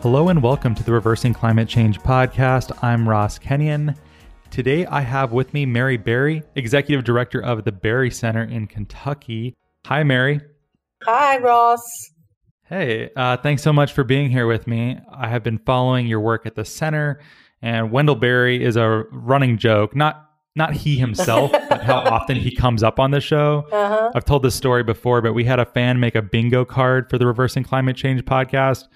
[0.00, 2.70] Hello and welcome to the Reversing Climate Change podcast.
[2.84, 3.96] I'm Ross Kenyon.
[4.48, 9.56] Today I have with me Mary Berry, Executive Director of the Berry Center in Kentucky.
[9.86, 10.40] Hi, Mary.
[11.02, 11.82] Hi, Ross.
[12.62, 15.00] Hey, uh, thanks so much for being here with me.
[15.12, 17.18] I have been following your work at the center,
[17.60, 19.96] and Wendell Berry is a running joke.
[19.96, 23.66] Not not he himself, but how often he comes up on the show.
[23.72, 24.12] Uh-huh.
[24.14, 27.18] I've told this story before, but we had a fan make a bingo card for
[27.18, 28.86] the Reversing Climate Change podcast,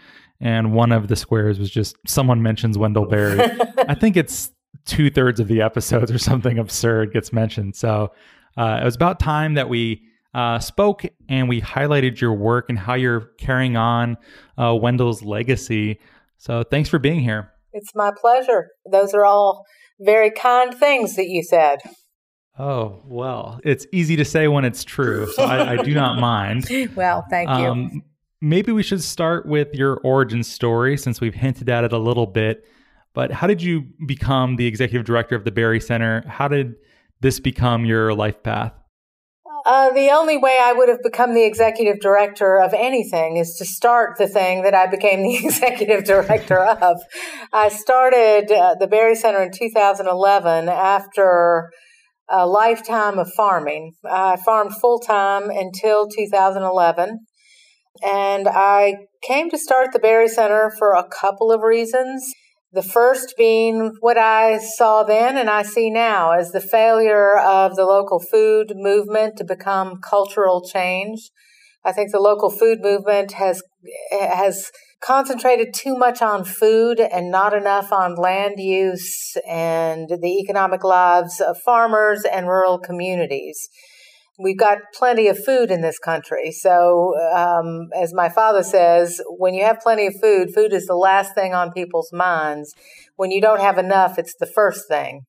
[0.42, 3.40] and one of the squares was just someone mentions Wendell Berry.
[3.88, 4.50] I think it's
[4.84, 7.76] two thirds of the episodes or something absurd gets mentioned.
[7.76, 8.12] So
[8.58, 10.02] uh, it was about time that we
[10.34, 14.16] uh, spoke and we highlighted your work and how you're carrying on
[14.58, 16.00] uh, Wendell's legacy.
[16.38, 17.52] So thanks for being here.
[17.72, 18.70] It's my pleasure.
[18.90, 19.64] Those are all
[20.00, 21.78] very kind things that you said.
[22.58, 25.30] Oh, well, it's easy to say when it's true.
[25.32, 26.66] So I, I do not mind.
[26.96, 27.54] well, thank you.
[27.54, 28.02] Um,
[28.42, 32.26] maybe we should start with your origin story since we've hinted at it a little
[32.26, 32.64] bit.
[33.14, 36.24] But how did you become the executive director of the Berry Center?
[36.26, 36.74] How did
[37.20, 38.72] this become your life path?
[39.64, 43.64] Uh, the only way I would have become the executive director of anything is to
[43.64, 47.00] start the thing that I became the executive director of.
[47.52, 51.70] I started uh, the Berry Center in 2011 after
[52.28, 53.92] a lifetime of farming.
[54.04, 57.20] I farmed full time until 2011.
[58.04, 62.24] And I came to start the Berry Center for a couple of reasons.
[62.72, 67.76] The first being what I saw then and I see now as the failure of
[67.76, 71.30] the local food movement to become cultural change.
[71.84, 73.62] I think the local food movement has
[74.10, 74.70] has
[75.02, 81.40] concentrated too much on food and not enough on land use and the economic lives
[81.40, 83.68] of farmers and rural communities
[84.42, 86.50] we've got plenty of food in this country.
[86.50, 90.96] So, um, as my father says, when you have plenty of food, food is the
[90.96, 92.74] last thing on people's minds.
[93.16, 95.22] When you don't have enough, it's the first thing.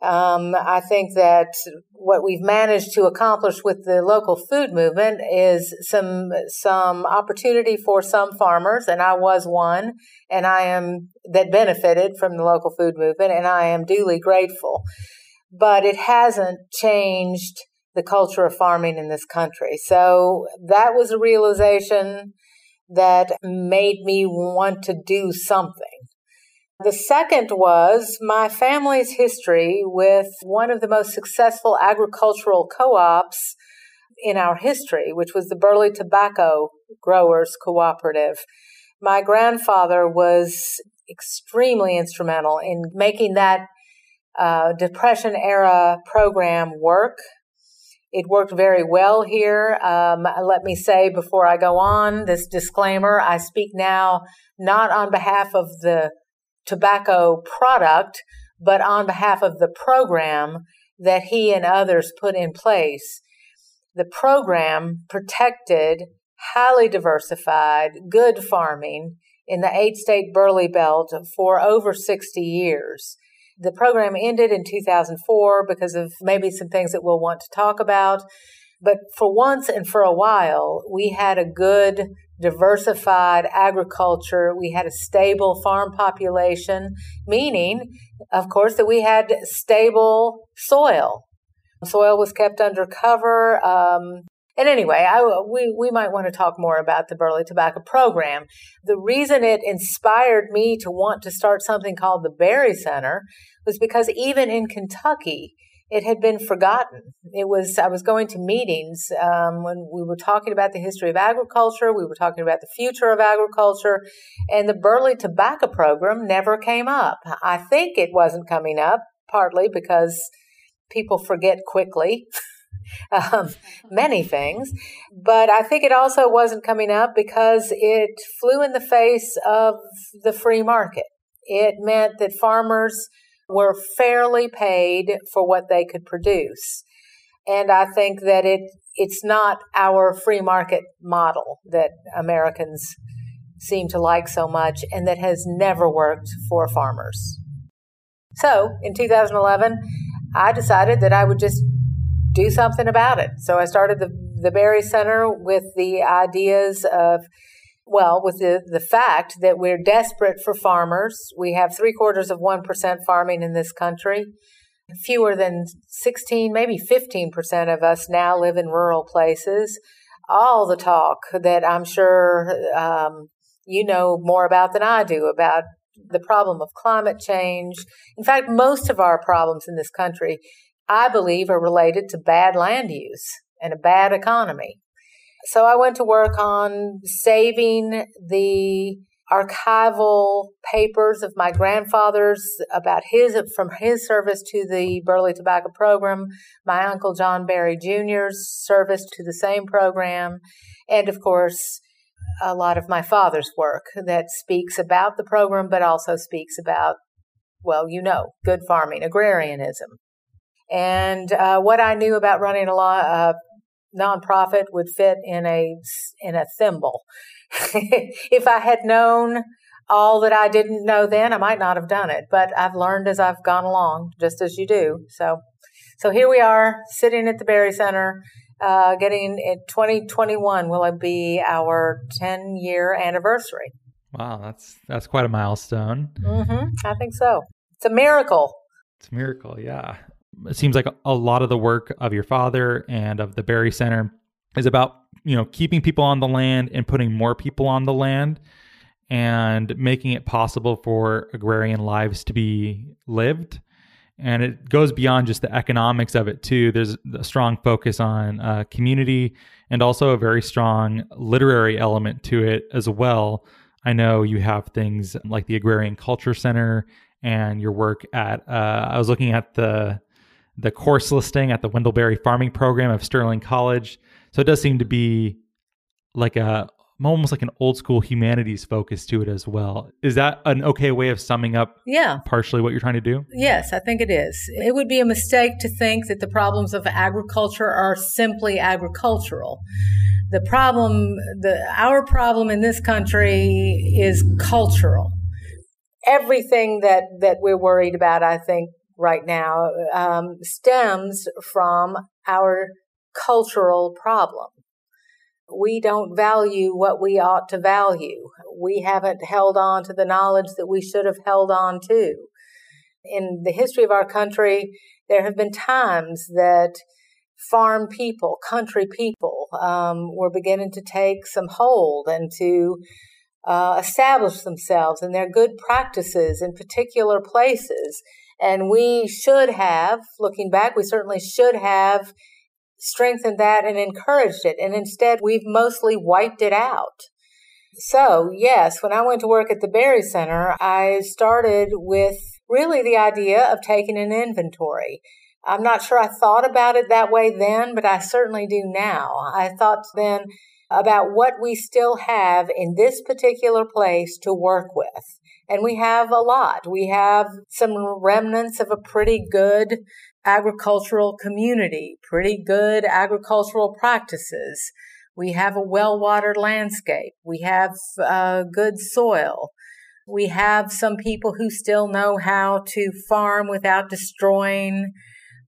[0.00, 1.54] Um, I think that
[1.92, 8.02] what we've managed to accomplish with the local food movement is some some opportunity for
[8.02, 9.92] some farmers, and I was one,
[10.28, 14.82] and I am that benefited from the local food movement, and I am duly grateful.
[15.52, 17.58] But it hasn't changed
[17.94, 19.76] the culture of farming in this country.
[19.76, 22.34] So that was a realization
[22.88, 26.08] that made me want to do something.
[26.82, 33.54] The second was my family's history with one of the most successful agricultural co ops
[34.22, 36.70] in our history, which was the Burley Tobacco
[37.00, 38.38] Growers Cooperative.
[39.00, 43.66] My grandfather was extremely instrumental in making that
[44.38, 47.18] uh, Depression era program work.
[48.12, 49.78] It worked very well here.
[49.82, 54.22] Um, let me say before I go on this disclaimer I speak now
[54.58, 56.10] not on behalf of the
[56.66, 58.22] tobacco product,
[58.60, 60.64] but on behalf of the program
[60.98, 63.22] that he and others put in place.
[63.94, 66.04] The program protected
[66.54, 73.16] highly diversified, good farming in the eight state Burley Belt for over 60 years.
[73.58, 77.80] The program ended in 2004 because of maybe some things that we'll want to talk
[77.80, 78.22] about.
[78.80, 82.08] But for once and for a while, we had a good,
[82.40, 84.52] diversified agriculture.
[84.58, 86.94] We had a stable farm population,
[87.26, 87.92] meaning,
[88.32, 91.22] of course, that we had stable soil.
[91.84, 93.64] Soil was kept under cover.
[93.64, 94.22] Um,
[94.58, 98.44] and anyway, I, we, we might want to talk more about the Burley Tobacco Program.
[98.84, 103.22] The reason it inspired me to want to start something called the Berry Center
[103.66, 105.54] was because even in Kentucky,
[105.88, 107.14] it had been forgotten.
[107.32, 111.10] It was I was going to meetings um, when we were talking about the history
[111.10, 111.92] of agriculture.
[111.92, 114.00] We were talking about the future of agriculture,
[114.50, 117.18] and the Burley Tobacco Program never came up.
[117.42, 119.00] I think it wasn't coming up
[119.30, 120.18] partly because
[120.90, 122.26] people forget quickly.
[123.32, 123.50] um,
[123.90, 124.72] many things.
[125.12, 129.74] But I think it also wasn't coming up because it flew in the face of
[130.22, 131.04] the free market.
[131.44, 133.08] It meant that farmers
[133.48, 136.84] were fairly paid for what they could produce.
[137.46, 138.60] And I think that it
[138.94, 142.94] it's not our free market model that Americans
[143.58, 147.38] seem to like so much and that has never worked for farmers.
[148.36, 149.78] So in 2011,
[150.34, 151.62] I decided that I would just
[152.32, 153.30] do something about it.
[153.38, 154.08] So I started the,
[154.40, 157.20] the Berry Center with the ideas of,
[157.86, 161.32] well, with the, the fact that we're desperate for farmers.
[161.36, 164.26] We have three quarters of 1% farming in this country.
[165.04, 169.78] Fewer than 16, maybe 15% of us now live in rural places.
[170.28, 173.28] All the talk that I'm sure um,
[173.66, 175.64] you know more about than I do about
[175.96, 177.76] the problem of climate change.
[178.16, 180.38] In fact, most of our problems in this country
[180.88, 183.26] I believe are related to bad land use
[183.60, 184.78] and a bad economy.
[185.46, 188.96] So I went to work on saving the
[189.32, 196.26] archival papers of my grandfather's about his from his service to the Burley Tobacco Program,
[196.66, 200.38] my uncle John Berry Jr.'s service to the same program,
[200.88, 201.80] and of course
[202.42, 206.96] a lot of my father's work that speaks about the program but also speaks about
[207.64, 209.90] well, you know, good farming, agrarianism.
[210.72, 213.32] And uh, what I knew about running a law, uh,
[213.94, 215.76] nonprofit would fit in a
[216.20, 217.02] in a thimble.
[217.74, 219.42] if I had known
[219.90, 222.24] all that I didn't know then, I might not have done it.
[222.30, 225.00] But I've learned as I've gone along, just as you do.
[225.10, 225.38] So,
[225.98, 228.22] so here we are, sitting at the Berry Center,
[228.60, 233.72] uh, getting in 2021 will it be our 10 year anniversary.
[234.12, 236.10] Wow, that's that's quite a milestone.
[236.24, 237.42] Mm-hmm, I think so.
[237.76, 238.54] It's a miracle.
[238.98, 239.96] It's a miracle, yeah
[240.46, 243.72] it seems like a lot of the work of your father and of the Berry
[243.72, 244.12] Center
[244.56, 247.92] is about you know keeping people on the land and putting more people on the
[247.92, 248.40] land
[249.10, 253.60] and making it possible for agrarian lives to be lived.
[254.18, 256.70] And it goes beyond just the economics of it too.
[256.72, 259.34] There's a strong focus on uh, community
[259.68, 263.44] and also a very strong literary element to it as well.
[263.84, 266.86] I know you have things like the agrarian culture center
[267.22, 270.00] and your work at uh, i was looking at the
[270.56, 273.98] the course listing at the Wendell-Berry Farming Program of Sterling College.
[274.32, 275.38] So it does seem to be
[276.14, 276.68] like a
[277.04, 279.90] almost like an old school humanities focus to it as well.
[280.02, 282.18] Is that an okay way of summing up yeah.
[282.26, 283.24] partially what you're trying to do?
[283.32, 284.38] Yes, I think it is.
[284.54, 289.60] It would be a mistake to think that the problems of agriculture are simply agricultural.
[290.30, 295.10] The problem the our problem in this country is cultural.
[296.06, 301.96] Everything that that we're worried about I think right now um, stems from
[302.26, 302.68] our
[303.14, 304.48] cultural problem.
[305.54, 308.28] We don't value what we ought to value.
[308.60, 312.14] We haven't held on to the knowledge that we should have held on to.
[313.04, 314.70] In the history of our country,
[315.08, 316.74] there have been times that
[317.50, 322.78] farm people, country people, um, were beginning to take some hold and to
[323.44, 328.02] uh, establish themselves and their good practices in particular places
[328.42, 332.12] and we should have, looking back, we certainly should have
[332.78, 334.56] strengthened that and encouraged it.
[334.60, 337.02] And instead, we've mostly wiped it out.
[337.74, 342.18] So, yes, when I went to work at the Berry Center, I started with
[342.48, 345.00] really the idea of taking an inventory.
[345.44, 349.14] I'm not sure I thought about it that way then, but I certainly do now.
[349.34, 350.24] I thought then
[350.70, 355.18] about what we still have in this particular place to work with.
[355.52, 356.66] And we have a lot.
[356.66, 359.80] We have some remnants of a pretty good
[360.24, 364.72] agricultural community, pretty good agricultural practices.
[365.14, 367.12] We have a well watered landscape.
[367.22, 369.50] We have uh, good soil.
[370.08, 374.94] We have some people who still know how to farm without destroying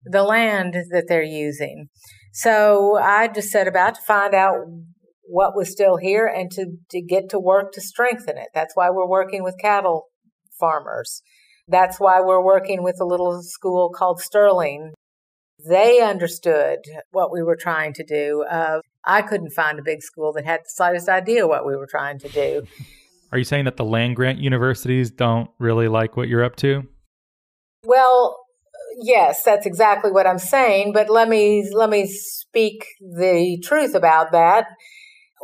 [0.04, 1.88] the land that they're using.
[2.34, 4.56] So I just set about to find out
[5.26, 8.48] what was still here and to, to get to work to strengthen it.
[8.54, 10.06] That's why we're working with cattle
[10.58, 11.22] farmers.
[11.66, 14.92] That's why we're working with a little school called Sterling.
[15.66, 18.44] They understood what we were trying to do.
[18.48, 21.86] Uh, I couldn't find a big school that had the slightest idea what we were
[21.86, 22.66] trying to do.
[23.32, 26.86] Are you saying that the land grant universities don't really like what you're up to?
[27.84, 28.38] Well,
[29.00, 34.32] yes, that's exactly what I'm saying, but let me let me speak the truth about
[34.32, 34.66] that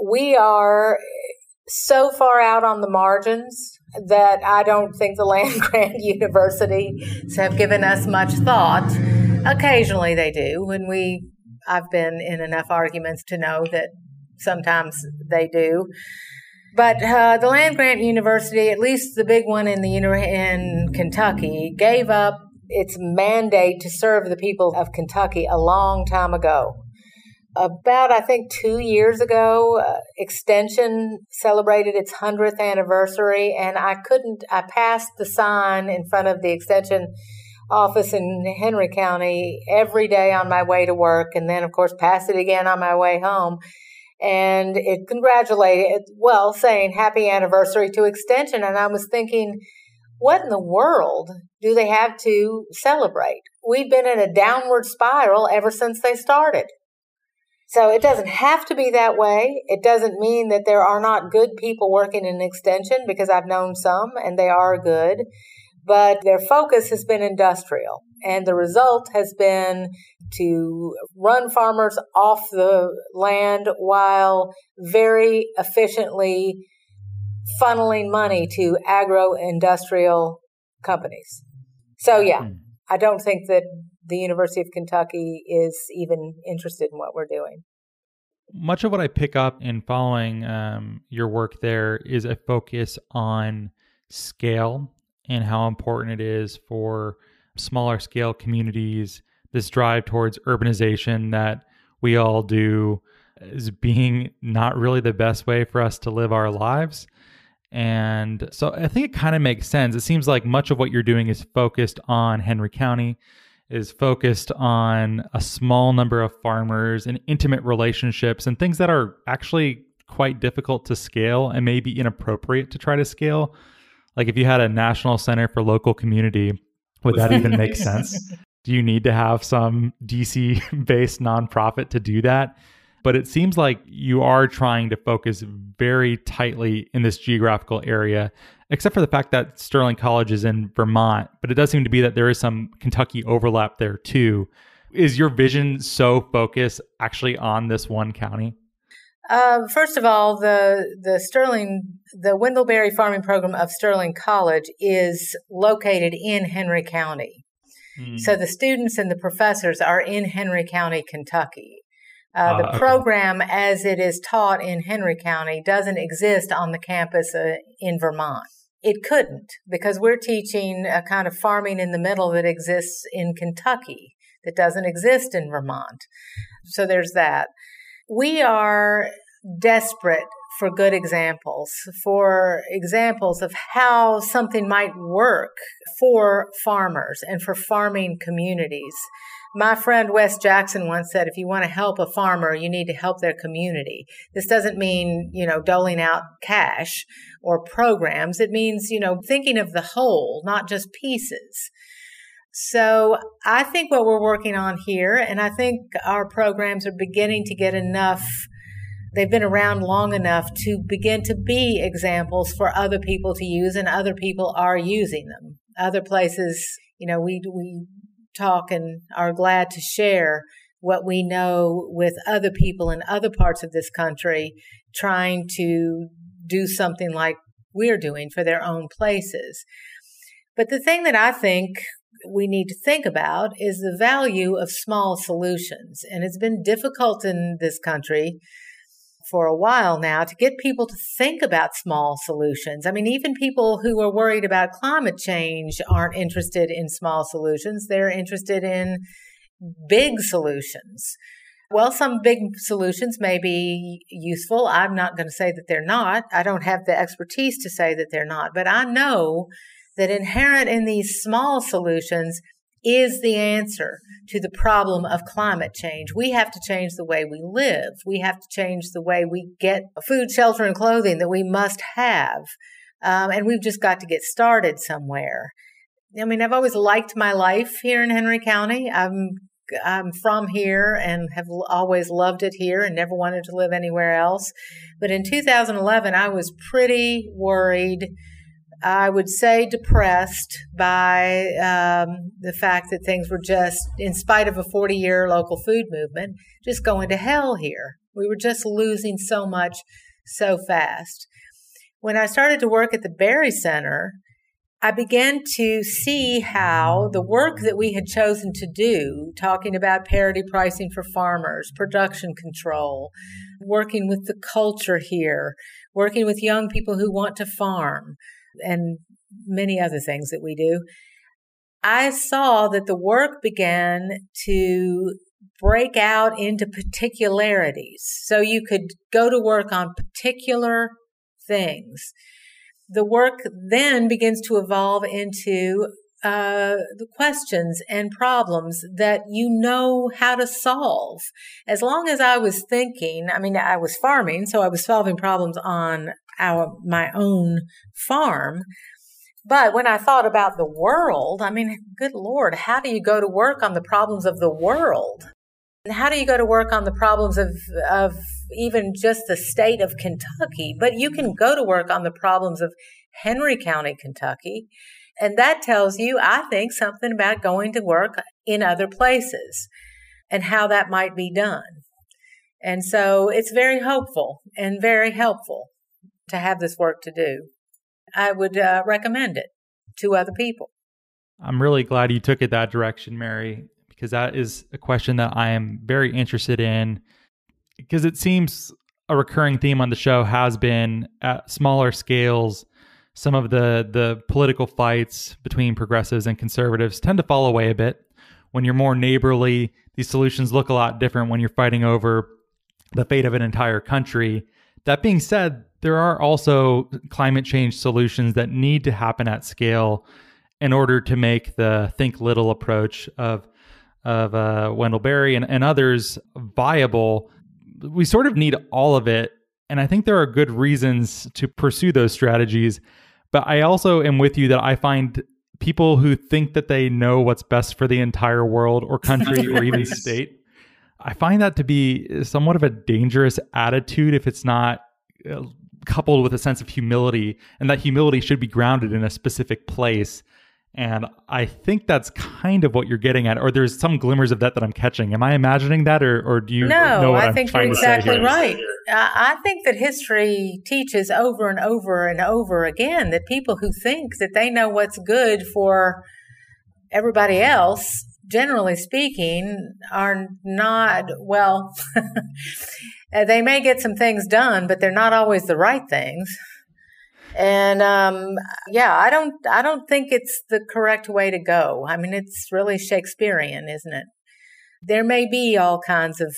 [0.05, 0.99] we are
[1.69, 7.57] so far out on the margins that I don't think the land grant universities have
[7.57, 8.91] given us much thought.
[9.47, 10.65] Occasionally they do.
[10.65, 11.29] When we,
[11.67, 13.91] I've been in enough arguments to know that
[14.39, 14.97] sometimes
[15.31, 15.87] they do.
[16.77, 21.75] But uh, the land grant university, at least the big one in the in Kentucky,
[21.77, 22.39] gave up
[22.69, 26.85] its mandate to serve the people of Kentucky a long time ago.
[27.57, 34.45] About, I think, two years ago, uh, Extension celebrated its 100th anniversary, and I couldn't,
[34.51, 37.13] I passed the sign in front of the Extension
[37.69, 41.95] office in Henry County every day on my way to work, and then, of course,
[41.99, 43.59] pass it again on my way home.
[44.23, 48.63] And it congratulated, well, saying happy anniversary to Extension.
[48.63, 49.61] And I was thinking,
[50.19, 51.31] what in the world
[51.63, 53.41] do they have to celebrate?
[53.67, 56.67] We've been in a downward spiral ever since they started.
[57.71, 59.63] So it doesn't have to be that way.
[59.69, 63.77] It doesn't mean that there are not good people working in extension because I've known
[63.77, 65.19] some and they are good,
[65.85, 68.03] but their focus has been industrial.
[68.25, 69.87] And the result has been
[70.33, 76.67] to run farmers off the land while very efficiently
[77.63, 80.41] funneling money to agro industrial
[80.83, 81.45] companies.
[82.01, 82.53] So, yeah, hmm.
[82.89, 83.63] I don't think that
[84.07, 87.65] the University of Kentucky is even interested in what we're doing.
[88.53, 92.99] Much of what I pick up in following um, your work there is a focus
[93.13, 93.71] on
[94.09, 94.93] scale
[95.29, 97.17] and how important it is for
[97.57, 101.65] smaller scale communities, this drive towards urbanization that
[102.01, 103.01] we all do
[103.41, 107.07] is being not really the best way for us to live our lives.
[107.73, 109.95] And so I think it kind of makes sense.
[109.95, 113.17] It seems like much of what you're doing is focused on Henry County
[113.71, 119.17] is focused on a small number of farmers and intimate relationships and things that are
[119.27, 123.55] actually quite difficult to scale and maybe inappropriate to try to scale.
[124.17, 126.61] Like if you had a national center for local community,
[127.05, 128.33] would that even make sense?
[128.65, 132.57] Do you need to have some DC based nonprofit to do that?
[133.03, 135.43] But it seems like you are trying to focus
[135.79, 138.31] very tightly in this geographical area
[138.71, 141.91] except for the fact that Sterling College is in Vermont, but it does seem to
[141.91, 144.49] be that there is some Kentucky overlap there too.
[144.93, 148.55] Is your vision so focused actually on this one county?
[149.29, 154.65] Uh, first of all, the the Sterling, the Wendell Berry Farming Program of Sterling College
[154.81, 157.45] is located in Henry County.
[158.01, 158.19] Mm.
[158.19, 161.80] So the students and the professors are in Henry County, Kentucky.
[162.35, 162.79] Uh, the uh, okay.
[162.79, 167.99] program, as it is taught in Henry County, doesn't exist on the campus uh, in
[167.99, 168.47] Vermont.
[168.83, 173.35] It couldn't because we're teaching a kind of farming in the middle that exists in
[173.35, 176.07] Kentucky that doesn't exist in Vermont.
[176.65, 177.49] So there's that.
[178.09, 179.09] We are
[179.59, 180.25] desperate
[180.59, 181.71] for good examples,
[182.03, 185.57] for examples of how something might work
[185.99, 188.95] for farmers and for farming communities.
[189.55, 192.87] My friend Wes Jackson once said, if you want to help a farmer, you need
[192.87, 194.07] to help their community.
[194.33, 197.05] This doesn't mean, you know, doling out cash
[197.43, 198.39] or programs.
[198.39, 201.71] It means, you know, thinking of the whole, not just pieces.
[202.53, 207.45] So I think what we're working on here, and I think our programs are beginning
[207.47, 208.25] to get enough,
[209.15, 213.75] they've been around long enough to begin to be examples for other people to use,
[213.75, 215.59] and other people are using them.
[215.79, 217.87] Other places, you know, we, we
[218.41, 220.43] talk and are glad to share
[220.81, 224.55] what we know with other people in other parts of this country
[224.95, 226.09] trying to
[226.47, 227.37] do something like
[227.73, 229.65] we're doing for their own places.
[230.57, 231.71] But the thing that I think
[232.29, 236.03] we need to think about is the value of small solutions.
[236.11, 238.41] And it's been difficult in this country
[239.31, 242.87] for a while now to get people to think about small solutions.
[242.87, 247.87] I mean, even people who are worried about climate change aren't interested in small solutions.
[247.89, 248.99] They're interested in
[249.89, 251.17] big solutions.
[251.73, 254.67] Well, some big solutions may be useful.
[254.67, 256.25] I'm not going to say that they're not.
[256.33, 259.47] I don't have the expertise to say that they're not, but I know
[259.97, 262.41] that inherent in these small solutions
[262.85, 266.15] is the answer to the problem of climate change.
[266.15, 267.95] We have to change the way we live.
[268.07, 271.83] We have to change the way we get food, shelter, and clothing that we must
[271.97, 272.43] have.
[273.03, 275.53] Um, and we've just got to get started somewhere.
[276.21, 278.91] I mean, I've always liked my life here in Henry County.
[278.91, 279.39] I'm
[279.85, 284.15] I'm from here and have always loved it here and never wanted to live anywhere
[284.15, 284.53] else.
[285.01, 288.09] But in 2011, I was pretty worried
[288.83, 294.57] I would say depressed by um, the fact that things were just, in spite of
[294.57, 297.97] a 40 year local food movement, just going to hell here.
[298.15, 299.79] We were just losing so much
[300.27, 301.27] so fast.
[302.01, 304.13] When I started to work at the Berry Center,
[304.83, 310.07] I began to see how the work that we had chosen to do, talking about
[310.07, 313.11] parity pricing for farmers, production control,
[313.61, 315.55] working with the culture here,
[315.95, 318.17] working with young people who want to farm,
[318.59, 318.99] and
[319.47, 320.85] many other things that we do,
[321.83, 324.09] I saw that the work began
[324.45, 325.15] to
[325.61, 328.03] break out into particularities.
[328.25, 330.91] So you could go to work on particular
[331.47, 332.13] things
[332.91, 333.39] the work
[333.71, 335.87] then begins to evolve into
[336.23, 341.23] uh, the questions and problems that you know how to solve.
[341.67, 345.17] As long as I was thinking, I mean, I was farming, so I was solving
[345.17, 347.61] problems on our my own
[347.95, 348.63] farm.
[349.45, 353.21] But when I thought about the world, I mean, good Lord, how do you go
[353.21, 355.25] to work on the problems of the world?
[355.85, 357.49] And how do you go to work on the problems of,
[357.91, 358.15] of
[358.53, 360.77] even just the state of Kentucky?
[360.79, 362.75] But you can go to work on the problems of
[363.23, 364.67] Henry County, Kentucky.
[365.19, 369.69] And that tells you, I think, something about going to work in other places
[370.31, 371.83] and how that might be done.
[372.63, 375.69] And so it's very hopeful and very helpful
[376.31, 377.49] to have this work to do.
[378.15, 379.47] I would uh, recommend it
[379.99, 380.71] to other people.
[381.43, 383.69] I'm really glad you took it that direction, Mary
[384.01, 387.01] because that is a question that I am very interested in
[387.77, 388.73] because it seems
[389.11, 392.65] a recurring theme on the show has been at smaller scales
[393.13, 397.75] some of the the political fights between progressives and conservatives tend to fall away a
[397.75, 398.01] bit
[398.53, 402.27] when you're more neighborly these solutions look a lot different when you're fighting over
[402.95, 404.47] the fate of an entire country
[404.87, 410.05] that being said there are also climate change solutions that need to happen at scale
[410.61, 413.47] in order to make the think little approach of
[414.05, 417.31] of uh, Wendell Berry and, and others viable.
[417.83, 419.33] We sort of need all of it.
[419.69, 422.81] And I think there are good reasons to pursue those strategies.
[423.31, 425.23] But I also am with you that I find
[425.59, 429.63] people who think that they know what's best for the entire world or country or
[429.63, 430.41] even state,
[430.99, 434.81] I find that to be somewhat of a dangerous attitude if it's not
[435.31, 435.43] uh,
[435.87, 437.39] coupled with a sense of humility.
[437.59, 440.23] And that humility should be grounded in a specific place
[440.75, 444.39] and I think that's kind of what you're getting at, or there's some glimmers of
[444.39, 445.13] that that I'm catching.
[445.13, 447.63] Am I imagining that, or, or do you no, know what I I'm think you're
[447.63, 448.57] exactly right.
[448.89, 454.19] I think that history teaches over and over and over again that people who think
[454.19, 456.05] that they know what's good for
[456.93, 461.75] everybody else, generally speaking, are not, well,
[463.13, 466.31] they may get some things done, but they're not always the right things.
[467.37, 468.35] And um,
[468.73, 471.87] yeah, I don't I don't think it's the correct way to go.
[471.89, 474.07] I mean, it's really Shakespearean, isn't it?
[474.83, 476.35] There may be all kinds of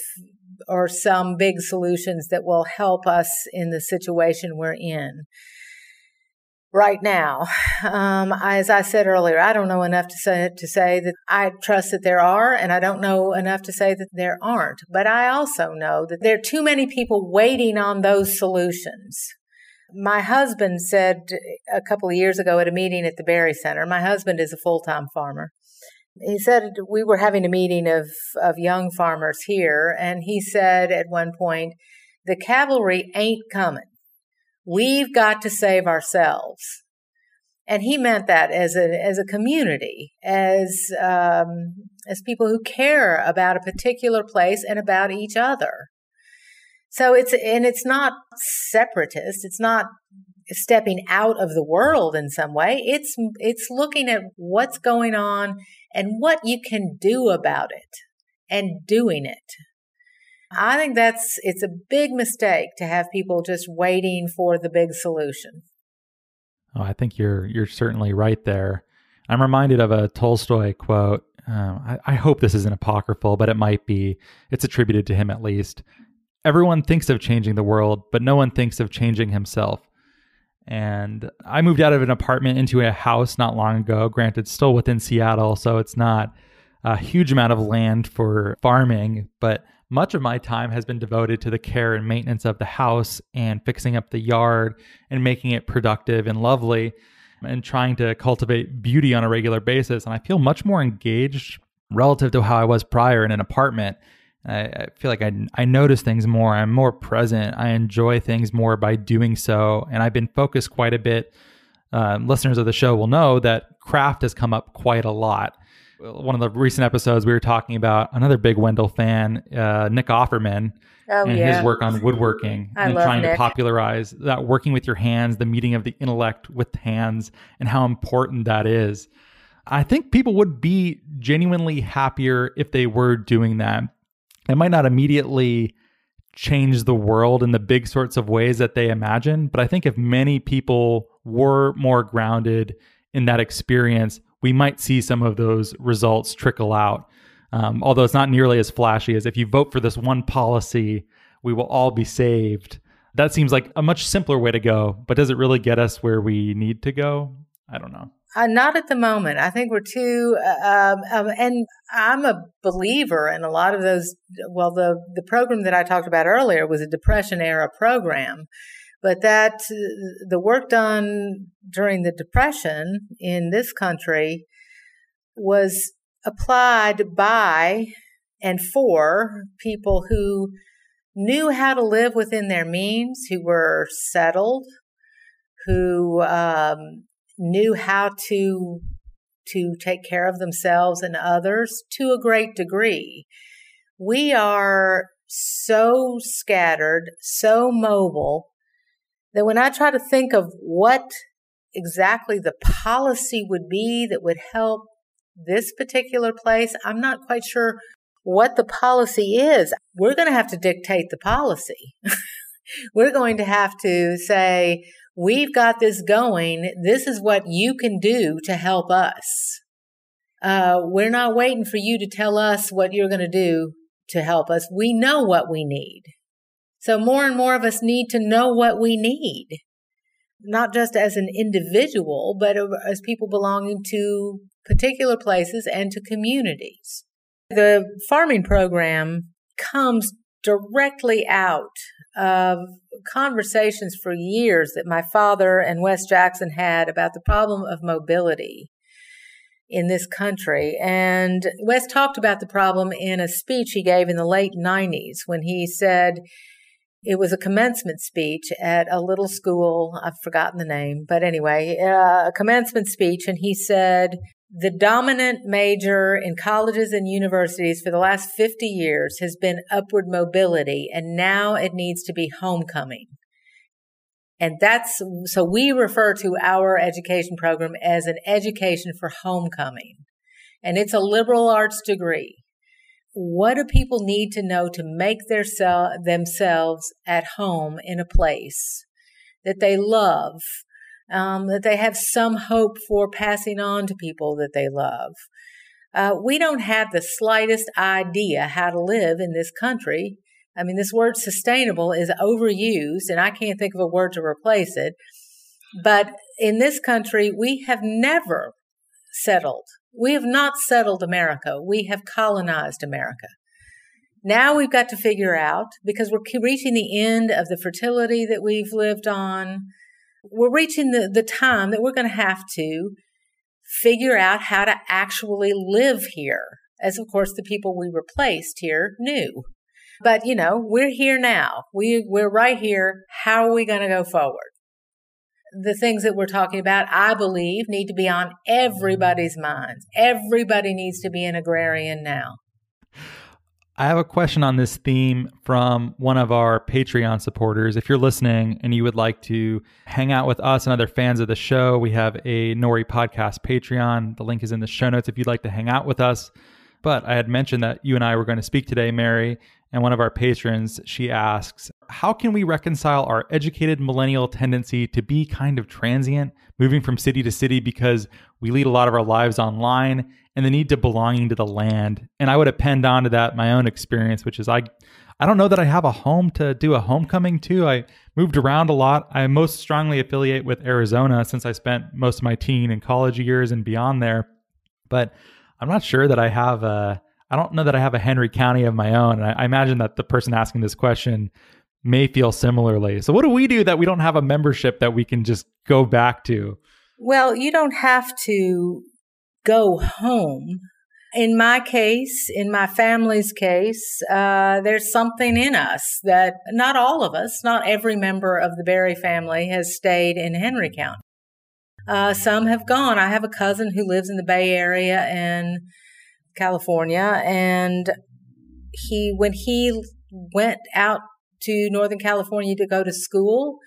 [0.69, 5.25] or some big solutions that will help us in the situation we're in
[6.73, 7.47] right now.
[7.85, 11.53] Um, as I said earlier, I don't know enough to say to say that I
[11.63, 14.81] trust that there are, and I don't know enough to say that there aren't.
[14.91, 19.19] But I also know that there are too many people waiting on those solutions.
[19.95, 21.19] My husband said
[21.73, 24.53] a couple of years ago at a meeting at the Berry Center, my husband is
[24.53, 25.51] a full time farmer.
[26.21, 28.07] He said we were having a meeting of,
[28.43, 31.75] of young farmers here, and he said at one point,
[32.25, 33.85] the cavalry ain't coming.
[34.65, 36.63] We've got to save ourselves.
[37.67, 41.75] And he meant that as a, as a community, as, um,
[42.07, 45.89] as people who care about a particular place and about each other.
[46.91, 48.13] So it's, and it's not
[48.69, 49.45] separatist.
[49.45, 49.87] It's not
[50.49, 52.83] stepping out of the world in some way.
[52.85, 55.59] It's, it's looking at what's going on
[55.95, 57.97] and what you can do about it
[58.51, 59.72] and doing it.
[60.57, 64.93] I think that's, it's a big mistake to have people just waiting for the big
[64.93, 65.63] solution.
[66.75, 68.85] Oh, I think you're, you're certainly right there.
[69.29, 71.25] I'm reminded of a Tolstoy quote.
[71.47, 74.19] Um, I, I hope this isn't apocryphal, but it might be.
[74.51, 75.83] It's attributed to him at least.
[76.45, 79.89] Everyone thinks of changing the world, but no one thinks of changing himself.
[80.67, 84.75] And I moved out of an apartment into a house not long ago, granted, still
[84.75, 85.57] within Seattle.
[85.57, 86.33] So it's not
[86.85, 91.39] a huge amount of land for farming, but much of my time has been devoted
[91.43, 95.51] to the care and maintenance of the house and fixing up the yard and making
[95.51, 96.95] it productive and lovely
[97.43, 100.07] and trying to cultivate beauty on a regular basis.
[100.07, 103.99] And I feel much more engaged relative to how I was prior in an apartment.
[104.47, 106.55] I, I, feel like I, I notice things more.
[106.55, 107.55] I'm more present.
[107.59, 109.87] I enjoy things more by doing so.
[109.93, 111.35] And I've been focused quite a bit.
[111.93, 115.59] Uh, listeners of the show will know that craft has come up quite a lot.
[116.03, 120.07] One of the recent episodes, we were talking about another big Wendell fan, uh, Nick
[120.07, 120.73] Offerman,
[121.09, 121.57] Oh, and yeah.
[121.57, 125.45] his work on woodworking I and trying to popularize that working with your hands, the
[125.45, 129.09] meeting of the intellect with hands, and how important that is.
[129.67, 133.85] I think people would be genuinely happier if they were doing that.
[134.49, 135.75] It might not immediately
[136.35, 139.85] change the world in the big sorts of ways that they imagine, but I think
[139.85, 142.77] if many people were more grounded
[143.13, 147.09] in that experience, we might see some of those results trickle out.
[147.53, 151.07] Um, although it's not nearly as flashy as if you vote for this one policy,
[151.43, 152.81] we will all be saved.
[153.15, 156.03] That seems like a much simpler way to go, but does it really get us
[156.03, 157.37] where we need to go?
[157.71, 158.11] I don't know.
[158.35, 159.39] Uh, not at the moment.
[159.39, 163.83] I think we're too, uh, um, um, and I'm a believer in a lot of
[163.83, 164.17] those.
[164.49, 168.47] Well, the the program that I talked about earlier was a Depression era program,
[169.03, 174.47] but that uh, the work done during the Depression in this country
[175.37, 175.93] was
[176.25, 177.87] applied by
[178.41, 180.53] and for people who
[181.15, 184.67] knew how to live within their means, who were settled,
[185.67, 187.05] who um,
[187.39, 188.81] knew how to
[189.49, 193.27] to take care of themselves and others to a great degree.
[193.99, 198.52] We are so scattered, so mobile
[199.35, 201.11] that when I try to think of what
[201.75, 204.83] exactly the policy would be that would help
[205.35, 207.79] this particular place, I'm not quite sure
[208.23, 209.75] what the policy is.
[209.97, 211.95] We're going to have to dictate the policy.
[212.95, 214.85] We're going to have to say,
[215.17, 216.73] we've got this going.
[216.83, 219.61] This is what you can do to help us.
[220.43, 223.73] Uh, we're not waiting for you to tell us what you're going to do
[224.09, 224.67] to help us.
[224.75, 226.03] We know what we need.
[226.83, 229.61] So more and more of us need to know what we need,
[230.41, 237.05] not just as an individual, but as people belonging to particular places and to communities.
[237.51, 241.71] The farming program comes directly out
[242.17, 242.59] of
[243.13, 248.71] conversations for years that my father and Wes Jackson had about the problem of mobility
[249.71, 250.77] in this country.
[250.83, 255.19] And Wes talked about the problem in a speech he gave in the late 90s
[255.27, 256.15] when he said
[257.03, 259.99] it was a commencement speech at a little school.
[260.03, 263.27] I've forgotten the name, but anyway, uh, a commencement speech.
[263.27, 264.19] And he said,
[264.55, 270.05] the dominant major in colleges and universities for the last 50 years has been upward
[270.07, 273.07] mobility, and now it needs to be homecoming.
[274.39, 279.97] And that's so we refer to our education program as an education for homecoming.
[280.63, 282.42] And it's a liberal arts degree.
[283.13, 288.05] What do people need to know to make their sel- themselves at home in a
[288.07, 288.87] place
[289.45, 290.41] that they love,
[291.11, 295.13] um, that they have some hope for passing on to people that they love?
[295.95, 300.17] Uh, we don't have the slightest idea how to live in this country
[300.57, 304.21] I mean, this word sustainable is overused, and I can't think of a word to
[304.21, 304.95] replace it.
[305.83, 308.53] But in this country, we have never
[309.13, 309.65] settled.
[309.99, 311.61] We have not settled America.
[311.63, 313.29] We have colonized America.
[314.25, 318.43] Now we've got to figure out, because we're reaching the end of the fertility that
[318.43, 319.67] we've lived on,
[320.23, 322.91] we're reaching the, the time that we're going to have to
[323.83, 326.47] figure out how to actually live here,
[326.81, 329.43] as of course the people we replaced here knew.
[330.03, 331.65] But you know, we're here now.
[331.73, 333.05] We we're right here.
[333.25, 334.51] How are we going to go forward?
[335.53, 339.87] The things that we're talking about, I believe, need to be on everybody's minds.
[339.95, 342.37] Everybody needs to be an agrarian now.
[343.77, 347.75] I have a question on this theme from one of our Patreon supporters.
[347.75, 351.21] If you're listening and you would like to hang out with us and other fans
[351.21, 354.17] of the show, we have a Nori Podcast Patreon.
[354.19, 356.31] The link is in the show notes if you'd like to hang out with us.
[356.83, 359.39] But I had mentioned that you and I were going to speak today, Mary,
[359.73, 364.87] and one of our patrons, she asks, How can we reconcile our educated millennial tendency
[364.89, 368.07] to be kind of transient, moving from city to city because
[368.41, 371.47] we lead a lot of our lives online, and the need to belonging to the
[371.47, 372.07] land?
[372.21, 374.63] And I would append onto that my own experience, which is I
[375.19, 377.69] I don't know that I have a home to do a homecoming to.
[377.69, 377.85] I
[378.17, 379.09] moved around a lot.
[379.13, 383.21] I most strongly affiliate with Arizona since I spent most of my teen and college
[383.21, 384.29] years and beyond there.
[384.89, 385.15] But
[385.61, 387.01] I'm not sure that I have a
[387.33, 389.19] I don't know that I have a Henry County of my own.
[389.19, 391.31] And I, I, imagine that the person asking this question
[391.83, 393.01] may feel similarly.
[393.01, 395.47] So, what do we do that we don't have a membership that we can just
[395.67, 396.59] go back to?
[396.99, 398.83] Well, you don't have to
[399.45, 400.61] go home.
[401.15, 407.03] In my case, in my family's case, uh, there's something in us that not all
[407.03, 411.01] of us, not every member of the Berry family has stayed in Henry County.
[411.89, 412.99] Uh, some have gone.
[412.99, 415.59] I have a cousin who lives in the Bay Area and
[416.37, 417.91] California, and
[418.73, 419.83] he when he
[420.35, 421.01] went out
[421.43, 423.59] to Northern California to go to school,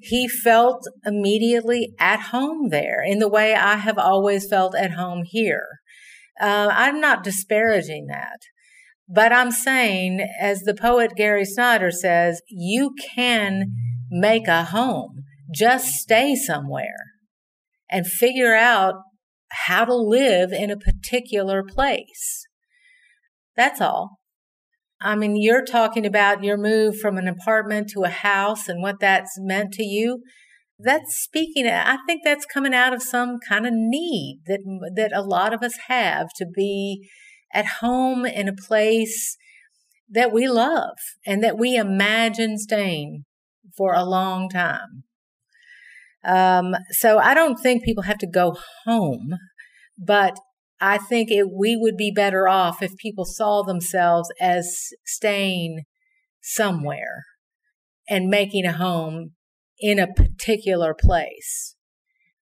[0.00, 5.22] he felt immediately at home there in the way I have always felt at home
[5.24, 5.66] here.
[6.40, 8.38] Uh, I'm not disparaging that.
[9.08, 13.72] But I'm saying, as the poet Gary Snyder says, you can
[14.10, 15.24] make a home.
[15.54, 17.12] Just stay somewhere
[17.90, 18.94] and figure out
[19.66, 22.46] how to live in a particular place.
[23.56, 24.18] That's all.
[25.00, 29.00] I mean, you're talking about your move from an apartment to a house and what
[29.00, 30.22] that's meant to you.
[30.78, 34.60] That's speaking, I think that's coming out of some kind of need that,
[34.96, 37.08] that a lot of us have to be
[37.52, 39.36] at home in a place
[40.10, 43.24] that we love and that we imagine staying
[43.76, 45.04] for a long time.
[46.24, 49.34] Um, so I don't think people have to go home,
[49.98, 50.38] but
[50.80, 55.84] I think it, we would be better off if people saw themselves as staying
[56.42, 57.24] somewhere
[58.08, 59.32] and making a home
[59.78, 61.74] in a particular place.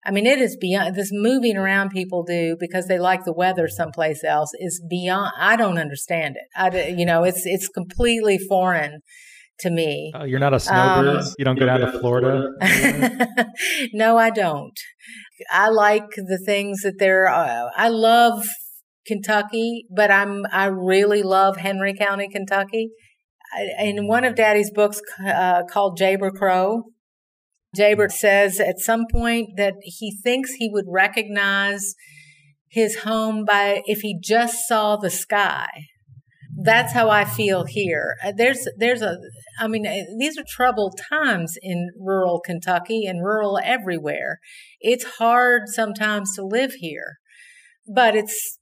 [0.06, 3.68] I mean, it is beyond this moving around people do because they like the weather
[3.68, 5.34] someplace else is beyond.
[5.38, 6.48] I don't understand it.
[6.56, 9.02] I, you know, it's it's completely foreign
[9.62, 10.12] to me.
[10.16, 11.18] Oh, you're not a snowbird.
[11.18, 12.50] Um, you don't go down to Florida.
[13.94, 14.78] no, I don't.
[15.52, 17.28] I like the things that there.
[17.28, 18.48] Uh, I love
[19.06, 22.92] Kentucky, but I'm I really love Henry County, Kentucky.
[23.80, 26.84] In one of Daddy's books uh, called Jayber Crow,
[27.76, 31.96] Jayber says at some point that he thinks he would recognize
[32.70, 35.68] his home by if he just saw the sky.
[36.62, 38.16] That's how I feel here.
[38.24, 39.18] Uh, there's, there's a,
[39.60, 44.40] I mean, uh, these are troubled times in rural Kentucky and rural everywhere.
[44.80, 47.18] It's hard sometimes to live here,
[47.94, 48.58] but it's,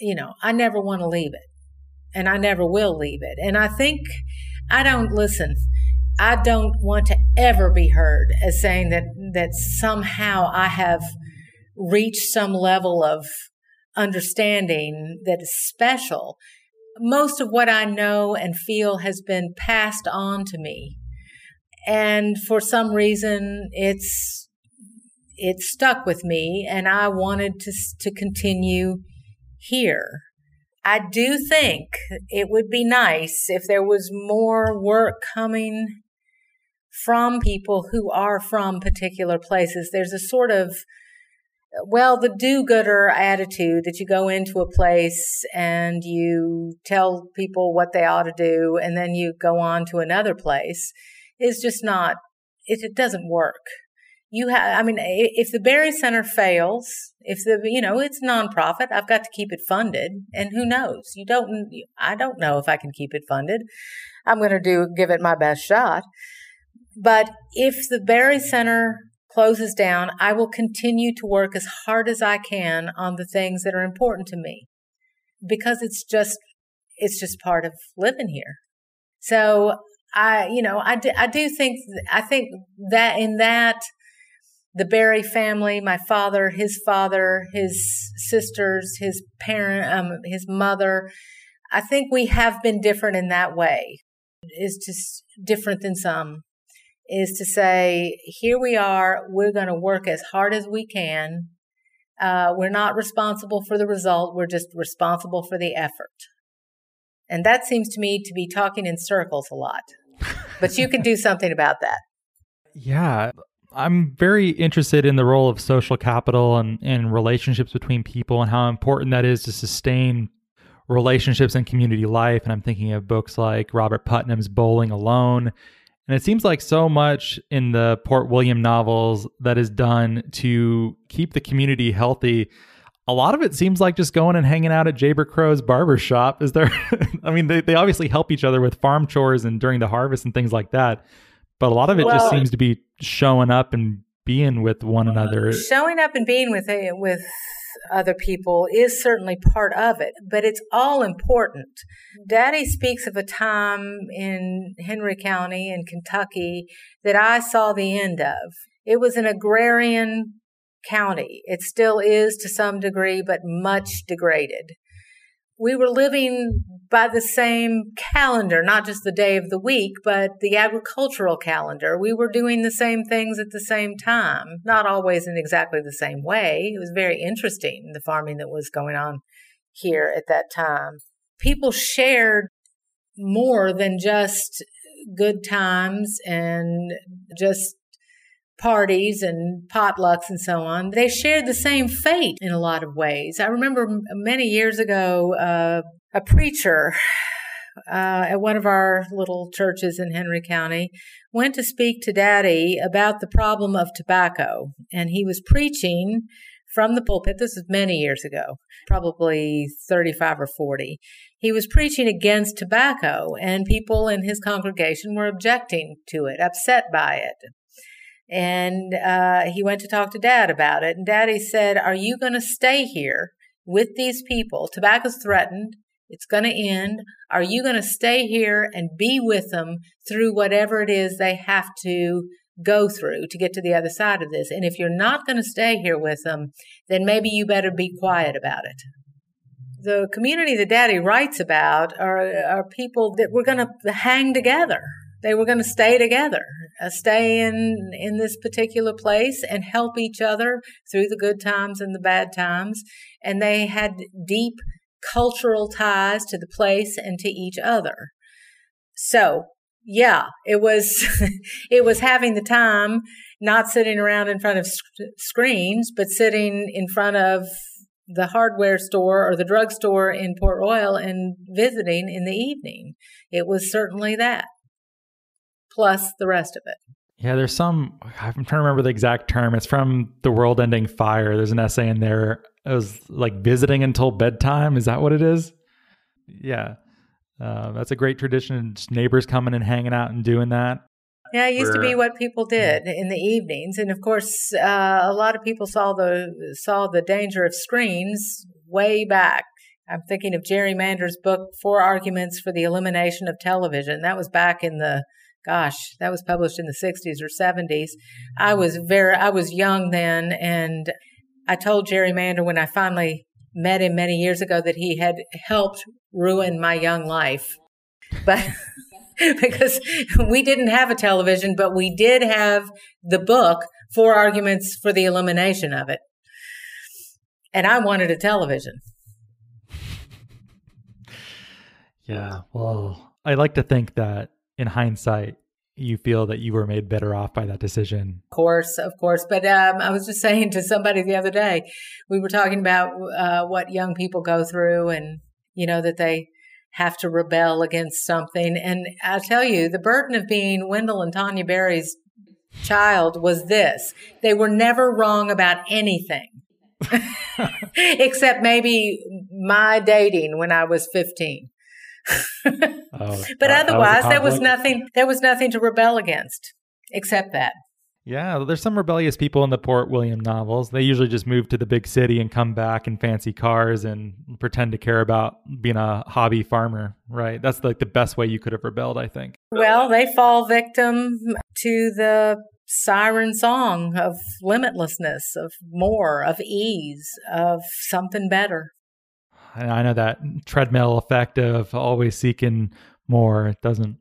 [0.00, 1.48] you know, I never want to leave it
[2.16, 3.38] and I never will leave it.
[3.40, 4.00] And I think
[4.70, 5.54] I don't listen.
[6.18, 9.04] I don't want to ever be heard as saying that
[9.34, 11.02] that somehow I have
[11.76, 13.26] reached some level of
[13.94, 16.38] understanding that is special.
[16.98, 20.96] Most of what I know and feel has been passed on to me.
[21.86, 24.48] And for some reason it's
[25.36, 28.98] it stuck with me and I wanted to to continue
[29.58, 30.22] here.
[30.84, 31.88] I do think
[32.28, 36.02] it would be nice if there was more work coming
[37.04, 39.90] from people who are from particular places.
[39.92, 40.76] There's a sort of,
[41.84, 47.74] well, the do gooder attitude that you go into a place and you tell people
[47.74, 50.92] what they ought to do and then you go on to another place
[51.38, 52.16] is just not,
[52.66, 53.64] it, it doesn't work.
[54.30, 58.90] You have, I mean, if the Berry Center fails, if the, you know, it's nonprofit,
[58.90, 60.12] I've got to keep it funded.
[60.34, 61.12] And who knows?
[61.14, 63.62] You don't, I don't know if I can keep it funded.
[64.26, 66.02] I'm going to do, give it my best shot.
[66.96, 68.98] But if the Berry Center
[69.36, 73.64] closes down, I will continue to work as hard as I can on the things
[73.64, 74.66] that are important to me
[75.46, 76.38] because it's just,
[76.96, 78.54] it's just part of living here.
[79.20, 79.76] So
[80.14, 81.78] I, you know, I do, I do think,
[82.10, 82.48] I think
[82.90, 83.76] that in that,
[84.74, 91.10] the Berry family, my father, his father, his sisters, his parent, um, his mother,
[91.70, 94.00] I think we have been different in that way.
[94.60, 96.42] Is just different than some
[97.08, 101.48] is to say, here we are, we're going to work as hard as we can.
[102.20, 106.12] Uh, we're not responsible for the result, we're just responsible for the effort.
[107.28, 109.82] And that seems to me to be talking in circles a lot.
[110.60, 111.98] But you can do something about that.
[112.74, 113.32] Yeah.
[113.72, 118.50] I'm very interested in the role of social capital and, and relationships between people and
[118.50, 120.30] how important that is to sustain
[120.88, 122.44] relationships and community life.
[122.44, 125.52] And I'm thinking of books like Robert Putnam's Bowling Alone
[126.08, 130.96] and it seems like so much in the Port William novels that is done to
[131.08, 132.48] keep the community healthy.
[133.08, 135.96] A lot of it seems like just going and hanging out at Jayber Crow's barber
[135.96, 136.42] shop.
[136.42, 136.70] Is there?
[137.24, 140.24] I mean, they, they obviously help each other with farm chores and during the harvest
[140.24, 141.04] and things like that.
[141.58, 144.84] But a lot of it well, just seems to be showing up and being with
[144.84, 145.52] one uh, another.
[145.52, 147.20] Showing up and being with a, with
[147.92, 151.68] other people is certainly part of it, but it's all important.
[152.18, 152.26] Mm-hmm.
[152.28, 156.66] Daddy speaks of a time in Henry County in Kentucky
[157.04, 158.52] that I saw the end of.
[158.84, 160.34] It was an agrarian
[160.88, 161.42] county.
[161.44, 164.72] It still is to some degree, but much degraded
[165.58, 170.32] we were living by the same calendar, not just the day of the week, but
[170.40, 171.98] the agricultural calendar.
[171.98, 175.92] We were doing the same things at the same time, not always in exactly the
[175.92, 176.72] same way.
[176.74, 179.20] It was very interesting, the farming that was going on
[179.72, 180.98] here at that time.
[181.38, 182.48] People shared
[183.18, 184.64] more than just
[185.16, 186.92] good times and
[187.38, 187.76] just
[188.58, 190.90] parties and potlucks and so on.
[190.90, 193.38] They shared the same fate in a lot of ways.
[193.40, 195.82] I remember many years ago, uh,
[196.14, 196.94] a preacher
[197.90, 200.90] uh, at one of our little churches in Henry County
[201.32, 204.72] went to speak to Daddy about the problem of tobacco.
[204.92, 206.22] And he was preaching
[206.74, 207.36] from the pulpit.
[207.38, 210.98] This was many years ago, probably 35 or 40.
[211.38, 216.84] He was preaching against tobacco, and people in his congregation were objecting to it, upset
[216.92, 217.50] by it.
[218.28, 220.96] And uh, he went to talk to dad about it.
[220.96, 223.32] And daddy said, Are you going to stay here
[223.64, 224.68] with these people?
[224.72, 225.76] Tobacco's threatened.
[226.08, 227.00] It's going to end.
[227.30, 231.34] Are you going to stay here and be with them through whatever it is they
[231.34, 232.28] have to
[232.64, 234.50] go through to get to the other side of this?
[234.50, 236.52] And if you're not going to stay here with them,
[236.88, 238.82] then maybe you better be quiet about it.
[239.82, 244.82] The community that Daddy writes about are, are people that we're going to hang together
[245.26, 246.44] they were going to stay together,
[246.80, 251.80] uh, stay in in this particular place and help each other through the good times
[251.80, 252.82] and the bad times.
[253.24, 253.94] And they had
[254.26, 254.54] deep
[255.12, 258.10] cultural ties to the place and to each other.
[258.94, 259.46] So,
[259.84, 261.04] yeah, it was
[261.70, 263.00] it was having the time,
[263.40, 264.82] not sitting around in front of sc-
[265.18, 267.48] screens, but sitting in front of
[268.06, 272.94] the hardware store or the drugstore in Port Royal and visiting in the evening.
[273.32, 274.44] It was certainly that
[275.76, 276.76] plus the rest of it.
[277.18, 279.54] Yeah, there's some, I'm trying to remember the exact term.
[279.54, 281.36] It's from The World Ending Fire.
[281.36, 282.42] There's an essay in there.
[282.64, 284.76] It was like visiting until bedtime.
[284.76, 285.52] Is that what it is?
[286.26, 286.74] Yeah.
[287.40, 288.72] Uh, that's a great tradition.
[288.74, 290.80] Just neighbors coming and hanging out and doing that.
[291.32, 295.00] Yeah, it used to be what people did in the evenings, and of course, uh,
[295.02, 299.44] a lot of people saw the saw the danger of screens way back.
[299.88, 304.02] I'm thinking of Jerry Mander's book, Four Arguments for the Elimination of Television.
[304.02, 305.04] That was back in the
[305.46, 307.90] gosh, that was published in the 60s or 70s.
[308.36, 310.92] I was very, I was young then, and
[311.48, 315.14] I told Jerry Mander when I finally met him many years ago that he had
[315.46, 317.56] helped ruin my young life.
[318.24, 318.46] But
[319.40, 319.80] because
[320.28, 322.70] we didn't have a television, but we did have
[323.02, 326.00] the book, Four Arguments for the Elimination of It.
[327.54, 328.80] And I wanted a television.
[332.04, 335.36] Yeah, well, I like to think that in hindsight,
[335.76, 338.22] you feel that you were made better off by that decision.
[338.24, 339.26] Of course, of course.
[339.28, 341.70] But um, I was just saying to somebody the other day,
[342.08, 345.20] we were talking about uh, what young people go through and,
[345.54, 346.28] you know, that they
[346.72, 348.56] have to rebel against something.
[348.56, 351.96] And I'll tell you, the burden of being Wendell and Tanya Berry's
[352.62, 353.92] child was this
[354.22, 356.28] they were never wrong about anything.
[357.76, 358.98] Except maybe
[359.30, 361.50] my dating when I was 15
[362.08, 364.88] oh, but uh, otherwise, was there was nothing.
[364.94, 366.54] There was nothing to rebel against
[366.92, 367.52] except that.
[368.06, 370.70] Yeah, there's some rebellious people in the Port William novels.
[370.70, 374.14] They usually just move to the big city and come back in fancy cars and
[374.38, 377.42] pretend to care about being a hobby farmer, right?
[377.42, 379.34] That's like the best way you could have rebelled, I think.
[379.50, 381.18] Well, they fall victim
[381.62, 388.70] to the siren song of limitlessness, of more, of ease, of something better.
[389.56, 392.72] I know that treadmill effect of always seeking
[393.08, 393.98] more it doesn't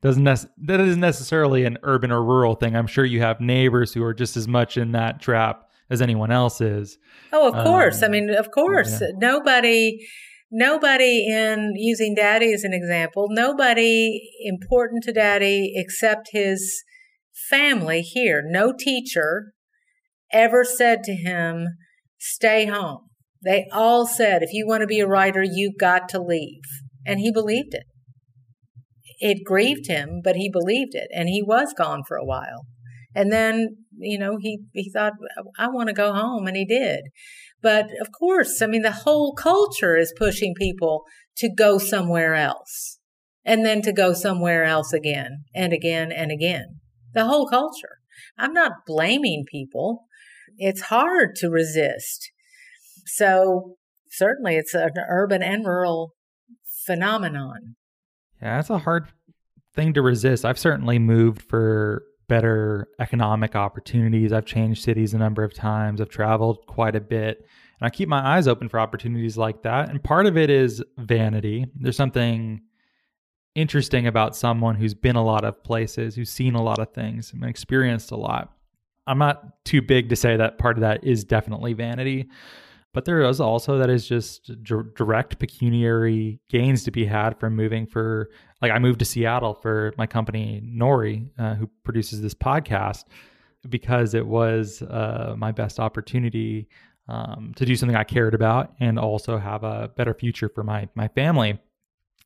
[0.00, 2.76] doesn't nec- that isn't necessarily an urban or rural thing.
[2.76, 6.30] I'm sure you have neighbors who are just as much in that trap as anyone
[6.30, 6.98] else is.
[7.32, 8.02] Oh, of course.
[8.02, 9.00] Um, I mean, of course.
[9.00, 9.08] Yeah.
[9.16, 10.06] Nobody
[10.50, 16.84] nobody in using daddy as an example, nobody important to daddy except his
[17.50, 18.42] family here.
[18.46, 19.52] No teacher
[20.32, 21.66] ever said to him,
[22.18, 23.07] "Stay home."
[23.48, 26.60] They all said, if you want to be a writer, you got to leave.
[27.06, 27.84] And he believed it.
[29.20, 31.08] It grieved him, but he believed it.
[31.14, 32.66] And he was gone for a while.
[33.14, 35.14] And then, you know, he, he thought,
[35.58, 36.46] I want to go home.
[36.46, 37.04] And he did.
[37.62, 41.04] But of course, I mean, the whole culture is pushing people
[41.38, 42.98] to go somewhere else
[43.46, 46.80] and then to go somewhere else again and again and again.
[47.14, 47.96] The whole culture.
[48.36, 50.04] I'm not blaming people.
[50.58, 52.30] It's hard to resist
[53.08, 53.76] so
[54.10, 56.14] certainly it's an urban and rural
[56.86, 57.76] phenomenon.
[58.40, 59.08] Yeah, that's a hard
[59.74, 60.44] thing to resist.
[60.44, 64.32] I've certainly moved for better economic opportunities.
[64.32, 66.00] I've changed cities a number of times.
[66.00, 67.38] I've traveled quite a bit.
[67.80, 69.88] And I keep my eyes open for opportunities like that.
[69.88, 71.66] And part of it is vanity.
[71.74, 72.60] There's something
[73.54, 77.32] interesting about someone who's been a lot of places, who's seen a lot of things,
[77.32, 78.52] and experienced a lot.
[79.06, 82.28] I'm not too big to say that part of that is definitely vanity,
[82.94, 87.54] but there is also that is just d- direct pecuniary gains to be had from
[87.54, 88.30] moving for
[88.62, 93.04] like I moved to Seattle for my company Nori, uh, who produces this podcast,
[93.68, 96.68] because it was uh, my best opportunity
[97.08, 100.88] um, to do something I cared about and also have a better future for my
[100.94, 101.58] my family.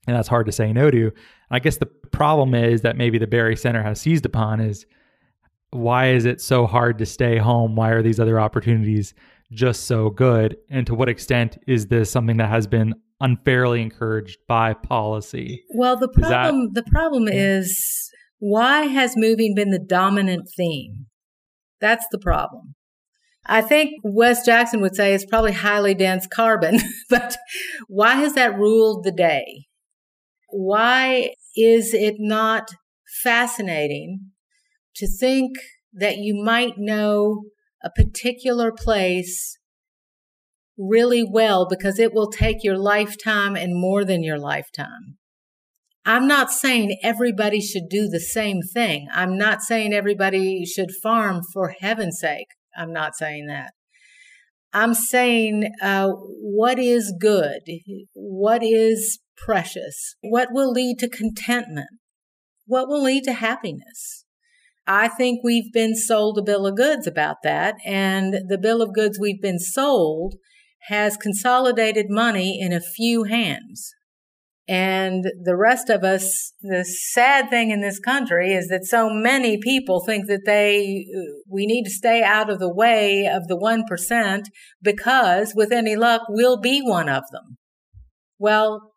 [0.06, 1.12] And that's hard to say no to.
[1.50, 4.84] I guess the problem is that maybe the Berry Center has seized upon is
[5.70, 7.76] why is it so hard to stay home?
[7.76, 9.14] Why are these other opportunities
[9.52, 10.56] just so good?
[10.70, 15.64] And to what extent is this something that has been unfairly encouraged by policy?
[15.74, 21.06] Well, the problem that, the problem is why has moving been the dominant theme?
[21.80, 22.74] That's the problem.
[23.46, 26.78] I think Wes Jackson would say it's probably highly dense carbon,
[27.10, 27.36] but
[27.88, 29.66] why has that ruled the day?
[30.48, 32.68] Why is it not
[33.22, 34.30] fascinating
[34.96, 35.56] to think
[35.92, 37.44] that you might know
[37.84, 39.58] a particular place
[40.78, 45.18] really well because it will take your lifetime and more than your lifetime.
[46.04, 49.06] I'm not saying everybody should do the same thing.
[49.12, 52.48] I'm not saying everybody should farm for heaven's sake.
[52.76, 53.72] I'm not saying that.
[54.72, 57.60] I'm saying uh, what is good,
[58.14, 61.90] what is precious, what will lead to contentment,
[62.66, 64.24] what will lead to happiness.
[64.86, 68.94] I think we've been sold a bill of goods about that, and the bill of
[68.94, 70.34] goods we've been sold
[70.88, 73.94] has consolidated money in a few hands.
[74.68, 79.58] And the rest of us, the sad thing in this country is that so many
[79.58, 81.06] people think that they,
[81.48, 84.44] we need to stay out of the way of the 1%
[84.80, 87.58] because with any luck, we'll be one of them.
[88.38, 88.92] Well,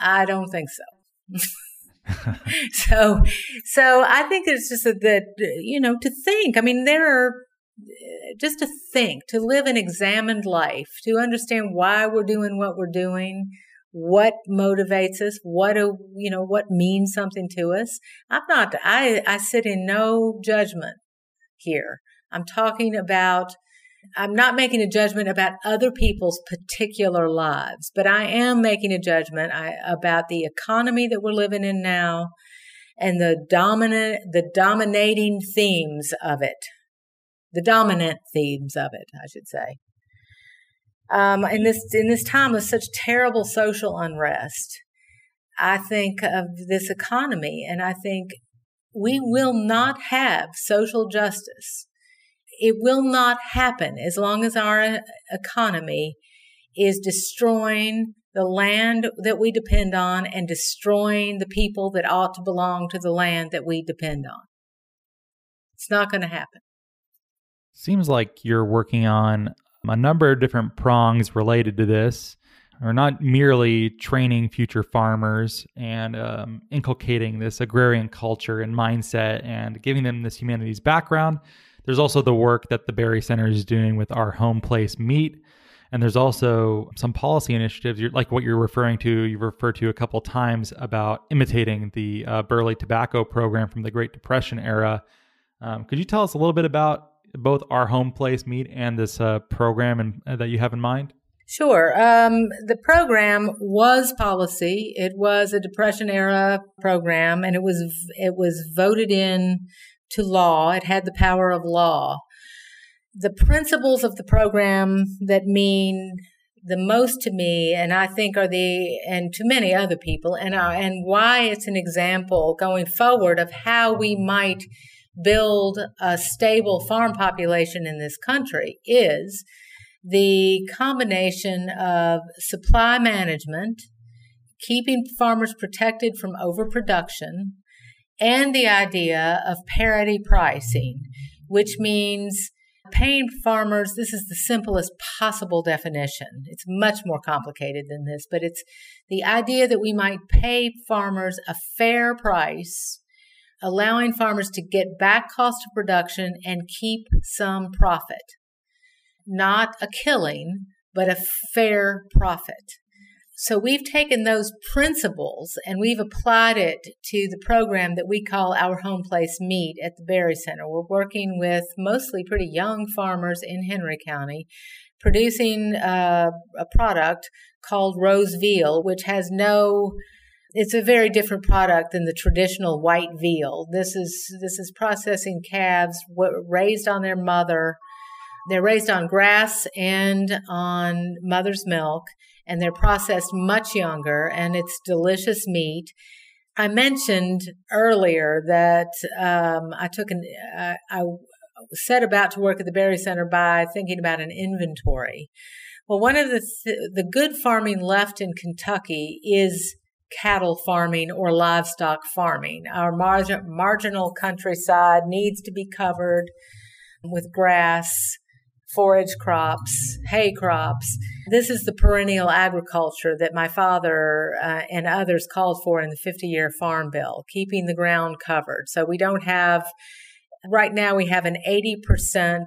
[0.00, 1.38] I don't think so.
[2.72, 3.22] so,
[3.64, 5.22] so I think it's just that,
[5.60, 7.32] you know, to think, I mean, there are,
[7.80, 12.76] uh, just to think, to live an examined life, to understand why we're doing what
[12.76, 13.50] we're doing,
[13.92, 18.00] what motivates us, what do, you know, what means something to us.
[18.30, 20.96] I'm not, I, I sit in no judgment
[21.56, 22.00] here.
[22.32, 23.54] I'm talking about,
[24.16, 28.98] I'm not making a judgment about other people's particular lives, but I am making a
[28.98, 29.52] judgment
[29.86, 32.28] about the economy that we're living in now
[32.98, 36.58] and the dominant, the dominating themes of it.
[37.52, 39.76] The dominant themes of it, I should say
[41.12, 44.80] um, in this in this time of such terrible social unrest.
[45.58, 48.30] I think of this economy, and I think
[48.94, 51.86] we will not have social justice.
[52.64, 55.00] It will not happen as long as our
[55.32, 56.14] economy
[56.76, 62.40] is destroying the land that we depend on and destroying the people that ought to
[62.40, 64.42] belong to the land that we depend on.
[65.74, 66.60] It's not going to happen.
[67.72, 72.36] Seems like you're working on a number of different prongs related to this
[72.80, 79.82] are not merely training future farmers and um, inculcating this agrarian culture and mindset and
[79.82, 81.40] giving them this humanities background.
[81.84, 85.42] There's also the work that the Berry Center is doing with our home place meat.
[85.90, 89.10] And there's also some policy initiatives, like what you're referring to.
[89.10, 93.90] You've referred to a couple times about imitating the uh, Burley tobacco program from the
[93.90, 95.02] Great Depression era.
[95.60, 98.98] Um, could you tell us a little bit about both our home place meat and
[98.98, 101.12] this uh, program and, uh, that you have in mind?
[101.46, 101.92] Sure.
[102.00, 104.94] Um, the program was policy.
[104.96, 109.66] It was a Depression era program, and it was it was voted in
[110.12, 110.70] to law.
[110.70, 112.18] It had the power of law.
[113.14, 116.16] The principles of the program that mean
[116.64, 120.54] the most to me, and I think are the and to many other people, and
[120.54, 124.64] and why it's an example going forward of how we might
[125.22, 129.44] build a stable farm population in this country is
[130.04, 133.82] the combination of supply management,
[134.66, 137.54] keeping farmers protected from overproduction,
[138.20, 141.00] and the idea of parity pricing,
[141.46, 142.50] which means
[142.90, 146.44] paying farmers, this is the simplest possible definition.
[146.46, 148.62] It's much more complicated than this, but it's
[149.08, 153.00] the idea that we might pay farmers a fair price
[153.62, 158.34] allowing farmers to get back cost of production and keep some profit.
[159.26, 161.16] Not a killing, but a
[161.54, 162.81] fair profit.
[163.44, 168.54] So we've taken those principles and we've applied it to the program that we call
[168.54, 170.68] our home place meat at the Berry Center.
[170.68, 174.46] We're working with mostly pretty young farmers in Henry County
[175.00, 177.30] producing uh, a product
[177.68, 179.94] called rose veal, which has no
[180.52, 183.66] it's a very different product than the traditional white veal.
[183.72, 185.98] This is this is processing calves
[186.48, 187.76] raised on their mother
[188.48, 192.04] They're raised on grass and on mother's milk,
[192.46, 195.86] and they're processed much younger, and it's delicious meat.
[196.56, 197.40] I mentioned
[197.70, 198.88] earlier that
[199.18, 200.22] um, I took an
[200.58, 201.02] uh, I
[201.72, 205.30] set about to work at the Berry Center by thinking about an inventory.
[205.88, 209.76] Well, one of the th- the good farming left in Kentucky is
[210.20, 212.64] cattle farming or livestock farming.
[212.72, 216.30] Our mar- marginal countryside needs to be covered
[217.02, 218.18] with grass
[218.74, 220.98] forage crops, hay crops.
[221.30, 225.96] This is the perennial agriculture that my father uh, and others called for in the
[225.96, 228.64] 50 year farm bill, keeping the ground covered.
[228.68, 229.64] So we don't have,
[230.50, 232.46] right now, we have an 80%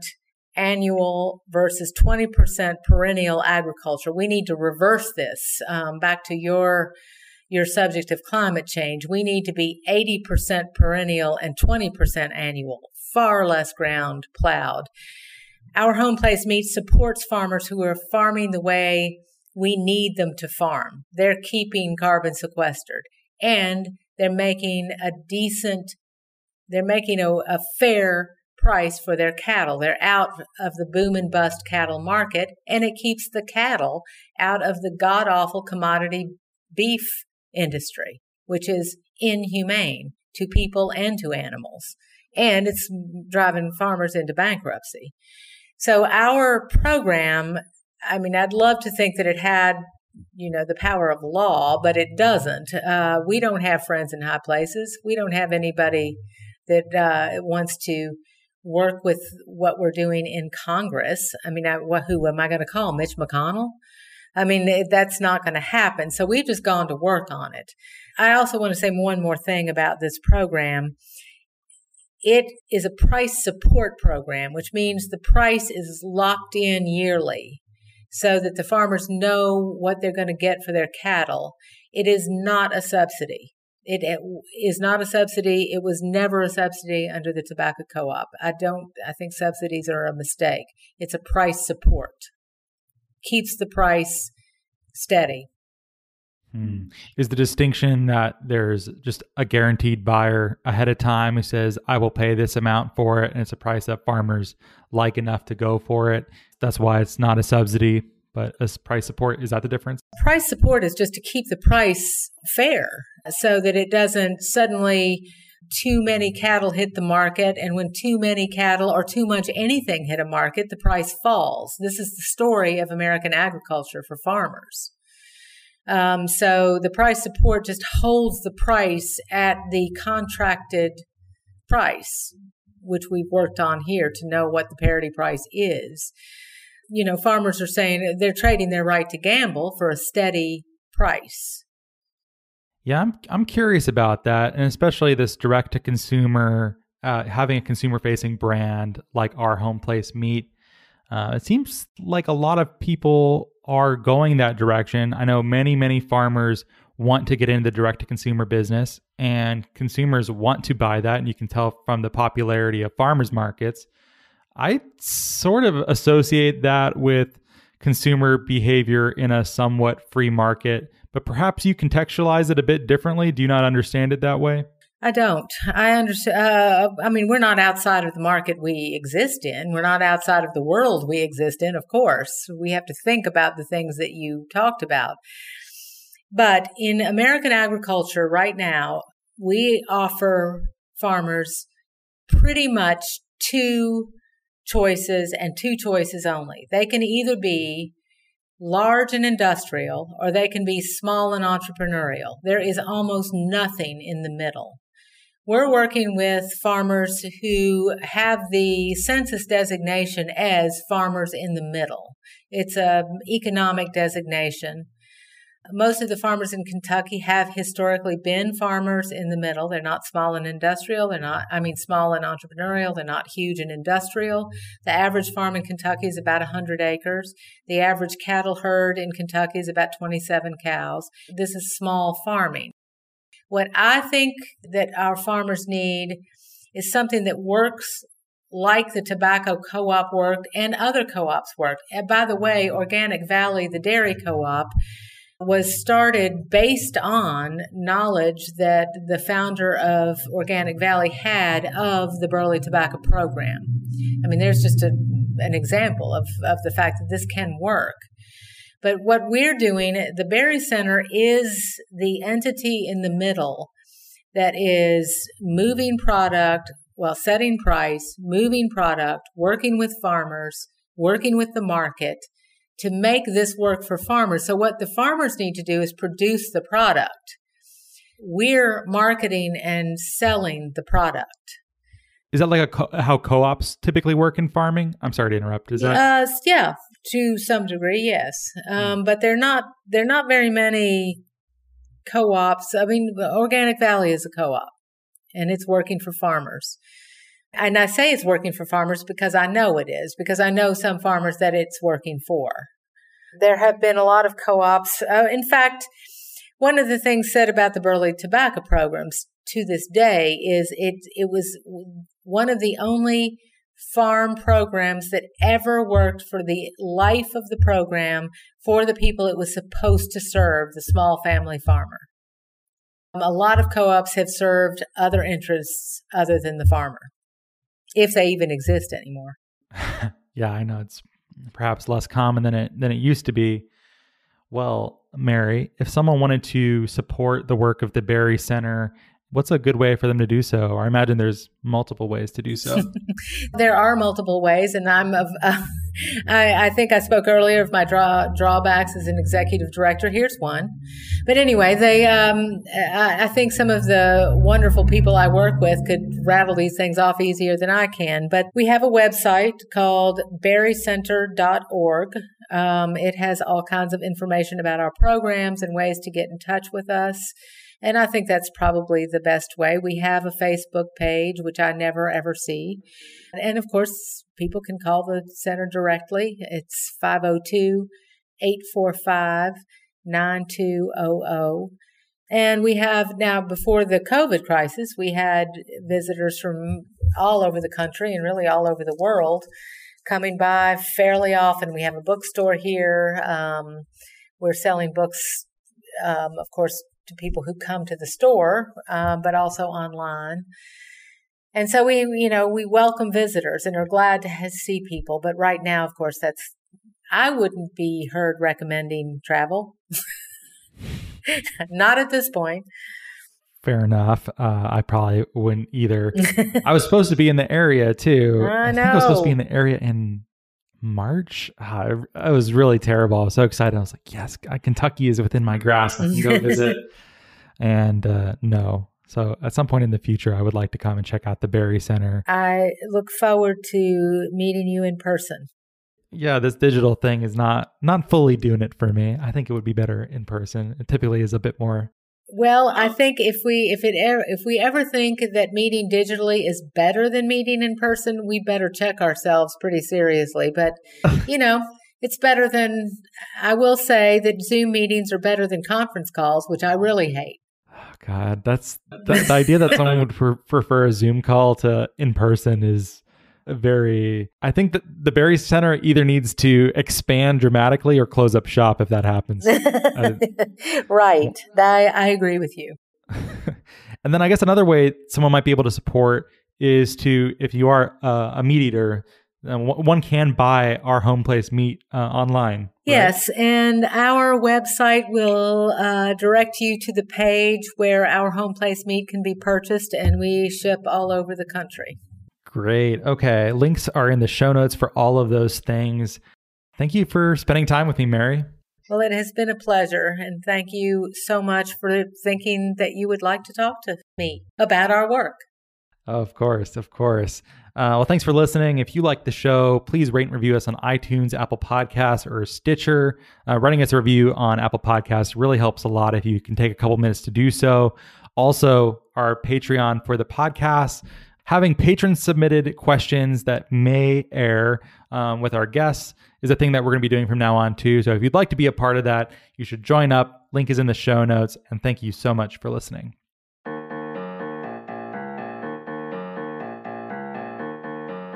[0.55, 4.13] annual versus 20% perennial agriculture.
[4.13, 5.61] We need to reverse this.
[5.67, 6.93] Um, back to your
[7.47, 13.47] your subject of climate change, we need to be 80% perennial and 20% annual, far
[13.47, 14.85] less ground plowed.
[15.75, 19.19] Our home place meat supports farmers who are farming the way
[19.55, 21.03] we need them to farm.
[21.11, 23.03] They're keeping carbon sequestered
[23.41, 25.91] and they're making a decent,
[26.69, 29.77] they're making a, a fair price for their cattle.
[29.77, 34.03] They're out of the boom and bust cattle market and it keeps the cattle
[34.39, 36.29] out of the god awful commodity
[36.73, 41.97] beef industry, which is inhumane to people and to animals.
[42.35, 42.89] And it's
[43.29, 45.13] driving farmers into bankruptcy.
[45.77, 47.59] So our program,
[48.07, 49.75] I mean, I'd love to think that it had,
[50.35, 52.73] you know, the power of law, but it doesn't.
[52.73, 54.97] Uh, we don't have friends in high places.
[55.03, 56.17] We don't have anybody
[56.67, 58.15] that uh, wants to
[58.63, 61.33] work with what we're doing in Congress.
[61.45, 62.93] I mean, I, who am I going to call?
[62.93, 63.69] Mitch McConnell?
[64.35, 66.11] I mean, that's not going to happen.
[66.11, 67.71] So we've just gone to work on it.
[68.17, 70.97] I also want to say one more thing about this program.
[72.27, 77.61] It is a price support program, which means the price is locked in yearly
[78.09, 81.53] so that the farmers know what they're going to get for their cattle.
[81.93, 83.53] It is not a subsidy.
[83.83, 84.19] It, it
[84.59, 85.69] is not a subsidy.
[85.71, 88.29] It was never a subsidy under the tobacco co-op.
[88.41, 90.65] I don't, I think subsidies are a mistake.
[90.97, 92.15] It's a price support.
[93.23, 94.31] Keeps the price
[94.95, 95.45] steady.
[96.55, 96.87] Hmm.
[97.17, 101.97] Is the distinction that there's just a guaranteed buyer ahead of time who says, I
[101.97, 104.55] will pay this amount for it, and it's a price that farmers
[104.91, 106.25] like enough to go for it?
[106.61, 108.03] That's why it's not a subsidy,
[108.33, 109.43] but a price support.
[109.43, 109.99] Is that the difference?
[110.21, 112.87] Price support is just to keep the price fair
[113.29, 115.29] so that it doesn't suddenly
[115.81, 120.05] too many cattle hit the market and when too many cattle or too much anything
[120.05, 124.91] hit a market the price falls this is the story of american agriculture for farmers
[125.87, 130.93] um, so the price support just holds the price at the contracted
[131.69, 132.35] price,
[132.81, 136.11] which we've worked on here to know what the parity price is.
[136.89, 140.63] You know, farmers are saying they're trading their right to gamble for a steady
[140.93, 141.63] price.
[142.83, 147.61] Yeah, I'm I'm curious about that, and especially this direct to consumer, uh, having a
[147.61, 150.49] consumer facing brand like our home place meat.
[151.09, 155.13] Uh, it seems like a lot of people are going that direction.
[155.13, 156.65] I know many, many farmers
[156.97, 161.17] want to get into the direct to consumer business, and consumers want to buy that.
[161.17, 163.85] And you can tell from the popularity of farmers markets.
[164.55, 167.37] I sort of associate that with
[167.79, 173.31] consumer behavior in a somewhat free market, but perhaps you contextualize it a bit differently.
[173.31, 174.65] Do you not understand it that way?
[175.05, 175.53] I don't.
[175.71, 176.35] I understand.
[176.35, 179.71] Uh, I mean, we're not outside of the market we exist in.
[179.71, 182.47] We're not outside of the world we exist in, of course.
[182.59, 185.17] We have to think about the things that you talked about.
[186.31, 189.03] But in American agriculture right now,
[189.39, 190.63] we offer
[190.99, 191.67] farmers
[192.27, 193.03] pretty much
[193.37, 194.07] two
[194.65, 196.65] choices and two choices only.
[196.71, 197.93] They can either be
[198.59, 202.37] large and industrial or they can be small and entrepreneurial.
[202.41, 204.79] There is almost nothing in the middle.
[205.47, 212.15] We're working with farmers who have the census designation as farmers in the middle.
[212.49, 214.85] It's an economic designation.
[215.71, 219.69] Most of the farmers in Kentucky have historically been farmers in the middle.
[219.69, 221.09] They're not small and industrial.
[221.09, 222.95] They're not, I mean, small and entrepreneurial.
[222.95, 224.49] They're not huge and industrial.
[224.85, 227.35] The average farm in Kentucky is about 100 acres.
[227.67, 231.07] The average cattle herd in Kentucky is about 27 cows.
[231.37, 232.71] This is small farming.
[233.47, 234.33] What I think
[234.71, 236.17] that our farmers need
[236.73, 238.03] is something that works
[238.51, 241.83] like the tobacco co-op worked and other co-ops worked.
[241.91, 242.75] And by the way, mm-hmm.
[242.75, 244.67] Organic Valley, the dairy co-op,
[245.39, 252.59] was started based on knowledge that the founder of Organic Valley had of the Burley
[252.59, 253.59] Tobacco Program.
[254.23, 254.91] I mean, there's just a
[255.39, 257.95] an example of, of the fact that this can work.
[258.85, 263.71] But what we're doing, the Berry Center is the entity in the middle
[264.35, 271.63] that is moving product, while setting price, moving product, working with farmers, working with the
[271.63, 272.19] market
[272.77, 274.45] to make this work for farmers.
[274.45, 277.37] So what the farmers need to do is produce the product.
[278.19, 281.57] We're marketing and selling the product.
[282.31, 284.93] Is that like a co- how co-ops typically work in farming?
[285.01, 285.71] I'm sorry to interrupt.
[285.71, 286.27] Is that?
[286.27, 286.75] Uh, yeah,
[287.11, 288.33] to some degree, yes.
[288.69, 289.65] Um, but they're not.
[289.87, 291.23] They're not very many
[292.11, 292.73] co-ops.
[292.75, 294.69] I mean, Organic Valley is a co-op,
[295.33, 296.77] and it's working for farmers.
[297.53, 300.73] And I say it's working for farmers because I know it is, because I know
[300.73, 302.49] some farmers that it's working for.
[303.39, 305.01] There have been a lot of co-ops.
[305.01, 305.85] Uh, in fact,
[306.57, 310.95] one of the things said about the Burley tobacco programs to this day is it
[311.15, 311.57] it was
[312.23, 313.37] one of the only
[313.93, 318.29] farm programs that ever worked for the life of the program
[318.63, 321.99] for the people it was supposed to serve, the small family farmer.
[323.13, 327.11] Um, a lot of co-ops have served other interests other than the farmer,
[327.95, 329.35] if they even exist anymore.
[330.35, 331.01] yeah, I know it's
[331.53, 333.65] perhaps less common than it than it used to be.
[334.49, 338.93] Well, Mary, if someone wanted to support the work of the Berry Center
[339.31, 340.77] what's a good way for them to do so?
[340.77, 342.81] I imagine there's multiple ways to do so.
[343.53, 345.27] there are multiple ways, and I'm of.
[345.41, 345.65] Uh,
[346.27, 350.09] I, I, think I spoke earlier of my draw, drawbacks as an executive director.
[350.09, 350.69] Here's one,
[351.25, 352.05] but anyway, they.
[352.05, 352.59] Um,
[352.93, 356.97] I, I think some of the wonderful people I work with could rattle these things
[356.97, 358.27] off easier than I can.
[358.29, 362.09] But we have a website called BerryCenter.org.
[362.51, 366.39] Um, it has all kinds of information about our programs and ways to get in
[366.39, 367.33] touch with us.
[367.85, 369.77] And I think that's probably the best way.
[369.77, 372.79] We have a Facebook page, which I never ever see.
[373.39, 376.37] And of course, people can call the center directly.
[376.39, 377.87] It's 502
[378.41, 379.51] 845
[380.03, 381.69] 9200.
[382.31, 385.47] And we have now, before the COVID crisis, we had
[385.87, 386.87] visitors from
[387.19, 389.45] all over the country and really all over the world
[390.07, 391.71] coming by fairly often.
[391.71, 393.21] We have a bookstore here.
[393.23, 393.83] Um,
[394.39, 395.45] we're selling books,
[396.03, 400.43] um, of course, to people who come to the store, um, but also online.
[401.53, 405.19] And so we, you know, we welcome visitors and are glad to see people.
[405.23, 406.53] But right now, of course, that's,
[407.11, 409.75] I wouldn't be heard recommending travel.
[411.69, 412.65] Not at this point.
[413.63, 414.29] Fair enough.
[414.37, 416.13] Uh, I probably wouldn't either.
[416.65, 418.45] I was supposed to be in the area too.
[418.47, 418.83] I know.
[418.83, 420.25] I, I was supposed to be in the area in
[420.81, 421.51] March.
[421.59, 423.19] Uh, I, was really terrible.
[423.19, 423.75] I was so excited.
[423.77, 425.99] I was like, yes, Kentucky is within my grasp.
[425.99, 426.77] I can go visit.
[427.59, 428.89] and uh, no.
[429.07, 431.41] So at some point in the future, I would like to come and check out
[431.41, 432.23] the Berry Center.
[432.27, 435.47] I look forward to meeting you in person.
[436.11, 439.17] Yeah, this digital thing is not not fully doing it for me.
[439.21, 440.75] I think it would be better in person.
[440.79, 441.91] It typically is a bit more
[442.37, 446.47] well, I think if we if it ever if we ever think that meeting digitally
[446.47, 450.51] is better than meeting in person, we better check ourselves pretty seriously.
[450.53, 450.73] But
[451.27, 451.61] you know,
[452.01, 452.91] it's better than
[453.41, 457.39] I will say that Zoom meetings are better than conference calls, which I really hate.
[457.73, 461.89] Oh, God, that's the, the idea that someone would pre- prefer a Zoom call to
[461.97, 463.01] in person is
[463.47, 468.47] very I think that the Berry Center either needs to expand dramatically or close up
[468.47, 469.45] shop if that happens.
[470.89, 471.37] right.
[471.57, 472.75] I, I agree with you.
[474.03, 476.27] and then I guess another way someone might be able to support
[476.59, 479.05] is to if you are uh, a meat eater,
[479.47, 482.61] uh, one can buy our home place meat uh, online.
[482.61, 482.69] Right?
[482.85, 488.85] Yes, and our website will uh, direct you to the page where our home place
[488.85, 491.99] meat can be purchased, and we ship all over the country.
[492.55, 493.03] Great.
[493.03, 493.51] Okay.
[493.51, 496.21] Links are in the show notes for all of those things.
[496.77, 498.45] Thank you for spending time with me, Mary.
[498.89, 500.15] Well, it has been a pleasure.
[500.17, 504.45] And thank you so much for thinking that you would like to talk to me
[504.57, 505.35] about our work.
[506.07, 506.77] Of course.
[506.77, 507.41] Of course.
[507.75, 508.77] Uh, well, thanks for listening.
[508.77, 512.45] If you like the show, please rate and review us on iTunes, Apple Podcasts, or
[512.45, 513.19] Stitcher.
[513.49, 516.55] Uh, writing us a review on Apple Podcasts really helps a lot if you can
[516.55, 517.97] take a couple minutes to do so.
[518.37, 521.03] Also, our Patreon for the podcast
[521.45, 524.81] having patron submitted questions that may air
[525.11, 527.55] um, with our guests is a thing that we're going to be doing from now
[527.55, 528.03] on too.
[528.03, 530.47] So if you'd like to be a part of that, you should join up.
[530.51, 531.57] Link is in the show notes.
[531.69, 533.15] And thank you so much for listening.